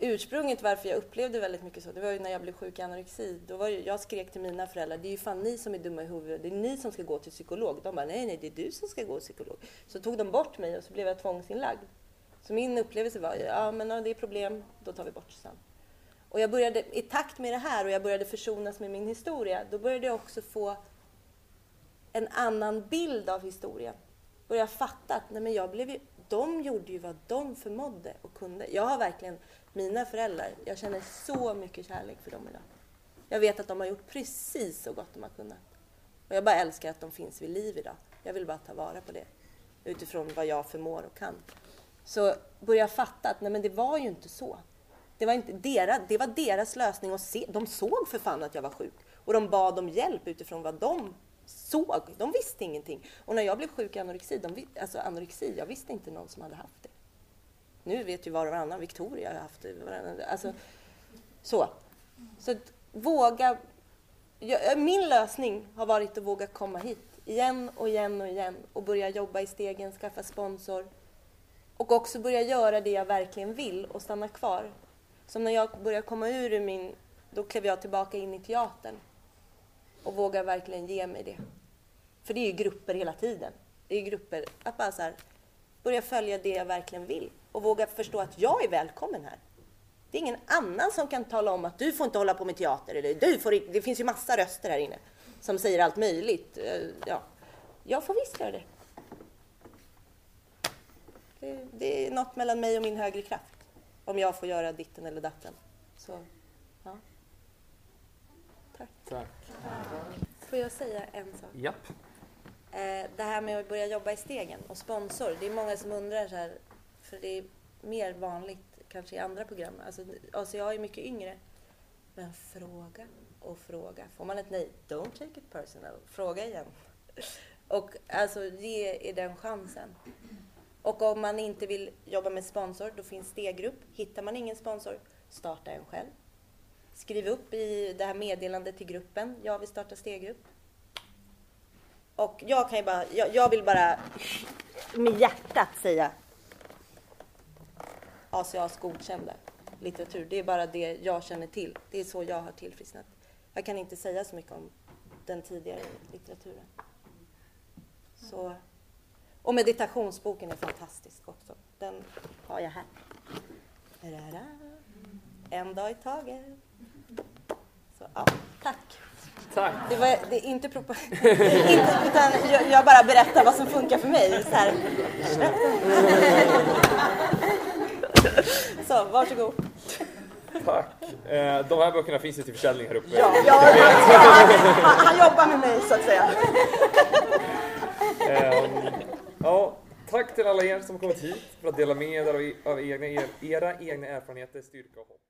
Ursprunget 0.00 0.62
varför 0.62 0.88
jag 0.88 0.98
upplevde 0.98 1.40
väldigt 1.40 1.62
mycket 1.62 1.82
så, 1.82 1.92
det 1.92 2.00
var 2.00 2.10
ju 2.10 2.18
när 2.18 2.30
jag 2.30 2.42
blev 2.42 2.52
sjuk 2.52 2.78
i 2.78 2.82
anorexi. 2.82 3.40
Då 3.46 3.56
var 3.56 3.68
ju, 3.68 3.82
jag 3.82 4.00
skrek 4.00 4.32
till 4.32 4.40
mina 4.40 4.66
föräldrar, 4.66 4.98
det 4.98 5.08
är 5.08 5.10
ju 5.10 5.18
fan 5.18 5.40
ni 5.40 5.58
som 5.58 5.74
är 5.74 5.78
dumma 5.78 6.02
i 6.02 6.06
huvudet, 6.06 6.42
det 6.42 6.48
är 6.48 6.52
ni 6.52 6.76
som 6.76 6.92
ska 6.92 7.02
gå 7.02 7.18
till 7.18 7.32
psykolog. 7.32 7.80
De 7.82 7.94
bara, 7.94 8.06
nej 8.06 8.26
nej 8.26 8.38
det 8.40 8.46
är 8.46 8.66
du 8.66 8.72
som 8.72 8.88
ska 8.88 9.02
gå 9.02 9.20
till 9.20 9.34
psykolog. 9.34 9.56
Så 9.86 10.00
tog 10.00 10.18
de 10.18 10.30
bort 10.30 10.58
mig 10.58 10.78
och 10.78 10.84
så 10.84 10.92
blev 10.92 11.06
jag 11.06 11.18
tvångsinlagd. 11.18 11.80
Så 12.42 12.52
min 12.52 12.78
upplevelse 12.78 13.18
var, 13.18 13.34
ja 13.34 13.72
men 13.72 13.90
ja, 13.90 14.00
det 14.00 14.10
är 14.10 14.14
problem, 14.14 14.64
då 14.84 14.92
tar 14.92 15.04
vi 15.04 15.10
bort 15.10 15.28
det 15.28 15.42
sen. 15.42 15.58
Och 16.28 16.40
jag 16.40 16.50
började, 16.50 16.98
i 16.98 17.02
takt 17.02 17.38
med 17.38 17.52
det 17.52 17.58
här 17.58 17.84
och 17.84 17.90
jag 17.90 18.02
började 18.02 18.24
försonas 18.24 18.80
med 18.80 18.90
min 18.90 19.06
historia, 19.08 19.64
då 19.70 19.78
började 19.78 20.06
jag 20.06 20.14
också 20.14 20.42
få 20.42 20.76
en 22.12 22.28
annan 22.28 22.88
bild 22.88 23.30
av 23.30 23.42
historien. 23.42 23.94
Började 24.48 24.70
fatta 24.70 25.14
att 25.14 25.30
nej 25.30 25.42
men 25.42 25.52
jag 25.52 25.70
blev 25.70 25.90
ju, 25.90 26.00
de 26.28 26.60
gjorde 26.60 26.92
ju 26.92 26.98
vad 26.98 27.16
de 27.26 27.56
förmådde 27.56 28.14
och 28.22 28.34
kunde. 28.34 28.66
Jag 28.66 28.86
har 28.86 28.98
verkligen, 28.98 29.38
mina 29.72 30.04
föräldrar, 30.04 30.54
jag 30.64 30.78
känner 30.78 31.00
så 31.00 31.54
mycket 31.54 31.86
kärlek 31.86 32.18
för 32.22 32.30
dem 32.30 32.48
idag. 32.48 32.62
Jag 33.28 33.40
vet 33.40 33.60
att 33.60 33.68
de 33.68 33.80
har 33.80 33.86
gjort 33.86 34.06
precis 34.06 34.82
så 34.82 34.92
gott 34.92 35.14
de 35.14 35.22
har 35.22 35.30
kunnat. 35.30 35.58
Och 36.28 36.36
jag 36.36 36.44
bara 36.44 36.54
älskar 36.54 36.90
att 36.90 37.00
de 37.00 37.10
finns 37.10 37.42
vid 37.42 37.50
liv 37.50 37.78
idag. 37.78 37.96
Jag 38.22 38.32
vill 38.32 38.46
bara 38.46 38.58
ta 38.58 38.74
vara 38.74 39.00
på 39.00 39.12
det 39.12 39.24
utifrån 39.84 40.30
vad 40.34 40.46
jag 40.46 40.66
förmår 40.66 41.02
och 41.02 41.18
kan. 41.18 41.34
Så 42.04 42.34
började 42.60 42.80
jag 42.80 42.90
fatta 42.90 43.28
att 43.28 43.40
nej 43.40 43.50
men 43.50 43.62
det 43.62 43.68
var 43.68 43.98
ju 43.98 44.08
inte 44.08 44.28
så. 44.28 44.58
Det 45.18 45.26
var, 45.26 45.32
inte 45.32 45.52
deras, 45.52 46.00
det 46.08 46.18
var 46.18 46.26
deras 46.26 46.76
lösning 46.76 47.12
att 47.12 47.20
se. 47.20 47.46
De 47.48 47.66
såg 47.66 48.08
för 48.08 48.18
fan 48.18 48.42
att 48.42 48.54
jag 48.54 48.62
var 48.62 48.70
sjuk. 48.70 48.94
Och 49.14 49.32
de 49.32 49.48
bad 49.48 49.78
om 49.78 49.88
hjälp 49.88 50.28
utifrån 50.28 50.62
vad 50.62 50.74
de 50.74 51.14
såg. 51.46 52.02
De 52.16 52.32
visste 52.32 52.64
ingenting. 52.64 53.06
Och 53.24 53.34
när 53.34 53.42
jag 53.42 53.58
blev 53.58 53.68
sjuk 53.68 53.96
i 53.96 53.98
anorexi, 53.98 54.38
de, 54.38 54.66
alltså 54.80 54.98
anorexi, 54.98 55.54
jag 55.56 55.66
visste 55.66 55.92
inte 55.92 56.10
någon 56.10 56.28
som 56.28 56.42
hade 56.42 56.54
haft 56.54 56.82
det. 56.82 56.88
Nu 57.88 58.04
vet 58.04 58.26
ju 58.26 58.30
var 58.30 58.46
och 58.46 58.52
varannan. 58.52 58.80
Victoria 58.80 59.32
har 59.32 59.40
haft 59.40 59.64
varannan- 59.64 60.20
Alltså, 60.28 60.52
så. 61.42 61.68
Så 62.38 62.54
våga. 62.92 63.56
Jag, 64.38 64.78
min 64.78 65.08
lösning 65.08 65.66
har 65.76 65.86
varit 65.86 66.18
att 66.18 66.24
våga 66.24 66.46
komma 66.46 66.78
hit 66.78 66.98
igen 67.24 67.70
och 67.76 67.88
igen 67.88 68.20
och 68.20 68.28
igen 68.28 68.56
och 68.72 68.82
börja 68.82 69.08
jobba 69.08 69.40
i 69.40 69.46
stegen, 69.46 69.92
skaffa 69.92 70.22
sponsor 70.22 70.86
och 71.76 71.92
också 71.92 72.18
börja 72.20 72.42
göra 72.42 72.80
det 72.80 72.90
jag 72.90 73.04
verkligen 73.04 73.54
vill 73.54 73.84
och 73.84 74.02
stanna 74.02 74.28
kvar. 74.28 74.70
Som 75.26 75.44
när 75.44 75.50
jag 75.50 75.70
började 75.82 76.06
komma 76.06 76.28
ur 76.28 76.52
ur 76.52 76.60
min, 76.60 76.94
då 77.30 77.42
klev 77.42 77.66
jag 77.66 77.80
tillbaka 77.80 78.16
in 78.16 78.34
i 78.34 78.40
teatern 78.40 78.94
och 80.02 80.14
vågar 80.14 80.44
verkligen 80.44 80.86
ge 80.86 81.06
mig 81.06 81.22
det. 81.22 81.36
För 82.24 82.34
det 82.34 82.40
är 82.40 82.46
ju 82.46 82.52
grupper 82.52 82.94
hela 82.94 83.12
tiden. 83.12 83.52
Det 83.88 83.96
är 83.96 84.02
grupper, 84.02 84.44
att 84.62 84.76
bara 84.76 84.92
så 84.92 85.02
här, 85.02 85.14
börja 85.82 86.02
följa 86.02 86.38
det 86.38 86.48
jag 86.48 86.64
verkligen 86.64 87.06
vill 87.06 87.30
och 87.58 87.64
våga 87.64 87.86
förstå 87.86 88.20
att 88.20 88.38
jag 88.38 88.64
är 88.64 88.68
välkommen 88.68 89.24
här. 89.24 89.38
Det 90.10 90.18
är 90.18 90.20
ingen 90.22 90.36
annan 90.46 90.90
som 90.90 91.08
kan 91.08 91.24
tala 91.24 91.52
om 91.52 91.64
att 91.64 91.78
du 91.78 91.92
får 91.92 92.06
inte 92.06 92.18
hålla 92.18 92.34
på 92.34 92.44
med 92.44 92.56
teater 92.56 92.94
eller 92.94 93.14
du 93.14 93.38
får. 93.38 93.72
Det 93.72 93.82
finns 93.82 94.00
ju 94.00 94.04
massa 94.04 94.36
röster 94.36 94.70
här 94.70 94.78
inne 94.78 94.98
som 95.40 95.58
säger 95.58 95.84
allt 95.84 95.96
möjligt. 95.96 96.58
Eh, 96.58 96.80
Ja, 97.06 97.22
jag 97.84 98.04
får 98.04 98.14
visst 98.14 98.40
göra 98.40 98.50
det. 98.50 98.62
Det, 101.40 101.66
det 101.72 102.06
är 102.06 102.10
något 102.10 102.36
mellan 102.36 102.60
mig 102.60 102.76
och 102.76 102.82
min 102.82 102.96
högre 102.96 103.22
kraft. 103.22 103.54
Om 104.04 104.18
jag 104.18 104.38
får 104.38 104.48
göra 104.48 104.72
ditten 104.72 105.06
eller 105.06 105.20
datten. 105.20 105.54
Så, 105.96 106.18
ja. 106.84 106.96
Tack. 108.76 108.88
Tack. 109.08 109.26
Får 110.50 110.58
jag 110.58 110.72
säga 110.72 111.02
en 111.12 111.32
sak? 111.32 111.50
Japp. 111.52 111.88
Eh, 112.72 113.06
det 113.16 113.22
här 113.22 113.40
med 113.40 113.58
att 113.58 113.68
börja 113.68 113.86
jobba 113.86 114.12
i 114.12 114.16
stegen 114.16 114.60
och 114.68 114.76
sponsor. 114.76 115.36
Det 115.40 115.46
är 115.46 115.50
många 115.50 115.76
som 115.76 115.92
undrar 115.92 116.28
så 116.28 116.36
här, 116.36 116.58
för 117.08 117.18
det 117.18 117.38
är 117.38 117.44
mer 117.80 118.12
vanligt 118.12 118.58
kanske 118.88 119.16
i 119.16 119.18
andra 119.18 119.44
program. 119.44 119.74
Alltså, 119.86 120.04
alltså 120.32 120.56
jag 120.56 120.74
är 120.74 120.78
mycket 120.78 121.04
yngre. 121.04 121.38
Men 122.14 122.32
fråga 122.32 123.06
och 123.40 123.58
fråga. 123.58 124.04
Får 124.16 124.24
man 124.24 124.38
ett 124.38 124.50
nej, 124.50 124.70
don't 124.88 125.18
take 125.18 125.40
it 125.40 125.50
personal. 125.50 125.94
Fråga 126.06 126.46
igen. 126.46 126.66
Och 127.68 127.90
alltså 128.08 128.44
ge 128.44 128.98
er 129.00 129.14
den 129.14 129.36
chansen. 129.36 129.94
Och 130.82 131.02
om 131.02 131.20
man 131.20 131.38
inte 131.38 131.66
vill 131.66 131.90
jobba 132.04 132.30
med 132.30 132.44
sponsor, 132.44 132.92
då 132.96 133.02
finns 133.02 133.28
steggrupp. 133.28 133.80
Hittar 133.94 134.22
man 134.22 134.36
ingen 134.36 134.56
sponsor, 134.56 135.00
starta 135.28 135.70
en 135.70 135.84
själv. 135.84 136.08
Skriv 136.94 137.26
upp 137.26 137.54
i 137.54 137.94
det 137.98 138.04
här 138.04 138.14
meddelandet 138.14 138.78
till 138.78 138.86
gruppen, 138.86 139.36
jag 139.42 139.58
vill 139.58 139.68
starta 139.68 139.96
steggrupp. 139.96 140.44
Och 142.16 142.44
jag 142.46 142.70
kan 142.70 142.78
ju 142.78 142.84
bara, 142.84 143.04
jag, 143.12 143.34
jag 143.34 143.50
vill 143.50 143.62
bara 143.62 144.00
med 144.94 145.20
hjärtat 145.20 145.68
säga 145.82 146.12
ACAs 148.40 148.76
godkända 148.76 149.32
litteratur. 149.80 150.26
Det 150.30 150.38
är 150.38 150.42
bara 150.42 150.66
det 150.66 150.98
jag 151.02 151.24
känner 151.24 151.46
till. 151.46 151.78
Det 151.90 152.00
är 152.00 152.04
så 152.04 152.22
jag 152.22 152.42
har 152.42 152.52
tillfrisknat. 152.52 153.06
Jag 153.54 153.66
kan 153.66 153.78
inte 153.78 153.96
säga 153.96 154.24
så 154.24 154.36
mycket 154.36 154.52
om 154.52 154.70
den 155.26 155.42
tidigare 155.42 155.80
litteraturen. 156.12 156.64
Så. 158.30 158.54
Och 159.42 159.54
meditationsboken 159.54 160.50
är 160.50 160.56
fantastisk 160.56 161.28
också. 161.28 161.54
Den 161.78 162.04
har 162.46 162.60
jag 162.60 162.70
här. 162.70 162.84
En 165.50 165.74
dag 165.74 165.90
i 165.90 165.94
taget. 165.94 166.44
Så, 167.98 168.06
ja, 168.14 168.24
tack. 168.62 168.98
Tack. 169.54 169.74
Det 169.88 169.96
var 169.96 170.06
det 170.30 170.36
är 170.36 170.44
inte 170.44 170.66
inte, 170.78 170.82
utan 172.06 172.32
jag, 172.50 172.70
jag 172.70 172.84
bara 172.84 173.04
berättar 173.04 173.44
vad 173.44 173.54
som 173.54 173.66
funkar 173.66 173.98
för 173.98 174.08
mig. 174.08 174.44
Så, 174.44 174.50
här. 174.50 174.74
Så 178.86 179.04
varsågod. 179.04 179.54
Tack. 180.64 180.86
Eh, 181.28 181.66
de 181.68 181.78
här 181.78 181.92
böckerna 181.92 182.18
finns 182.18 182.38
ju 182.38 182.42
till 182.42 182.54
försäljning 182.54 182.86
här 182.88 182.94
uppe. 182.94 183.08
Ja, 183.12 183.32
ja, 183.46 183.52
han, 184.82 185.06
han 185.06 185.18
jobbar 185.28 185.46
med 185.46 185.60
mig 185.60 185.80
så 185.80 185.94
att 185.94 186.02
säga. 186.04 186.30
Ehm, 188.30 188.70
ja, 189.38 189.76
tack 190.10 190.34
till 190.34 190.46
alla 190.46 190.64
er 190.64 190.80
som 190.80 190.98
kommit 190.98 191.18
hit 191.18 191.42
för 191.60 191.68
att 191.68 191.76
dela 191.76 191.94
med 191.94 192.08
er 192.08 192.34
av, 192.34 192.72
av 192.72 192.80
egna, 192.80 193.06
er, 193.06 193.24
era 193.40 193.74
egna 193.80 194.06
erfarenheter, 194.06 194.62
styrka 194.62 195.00
och 195.00 195.08
hopp. 195.08 195.20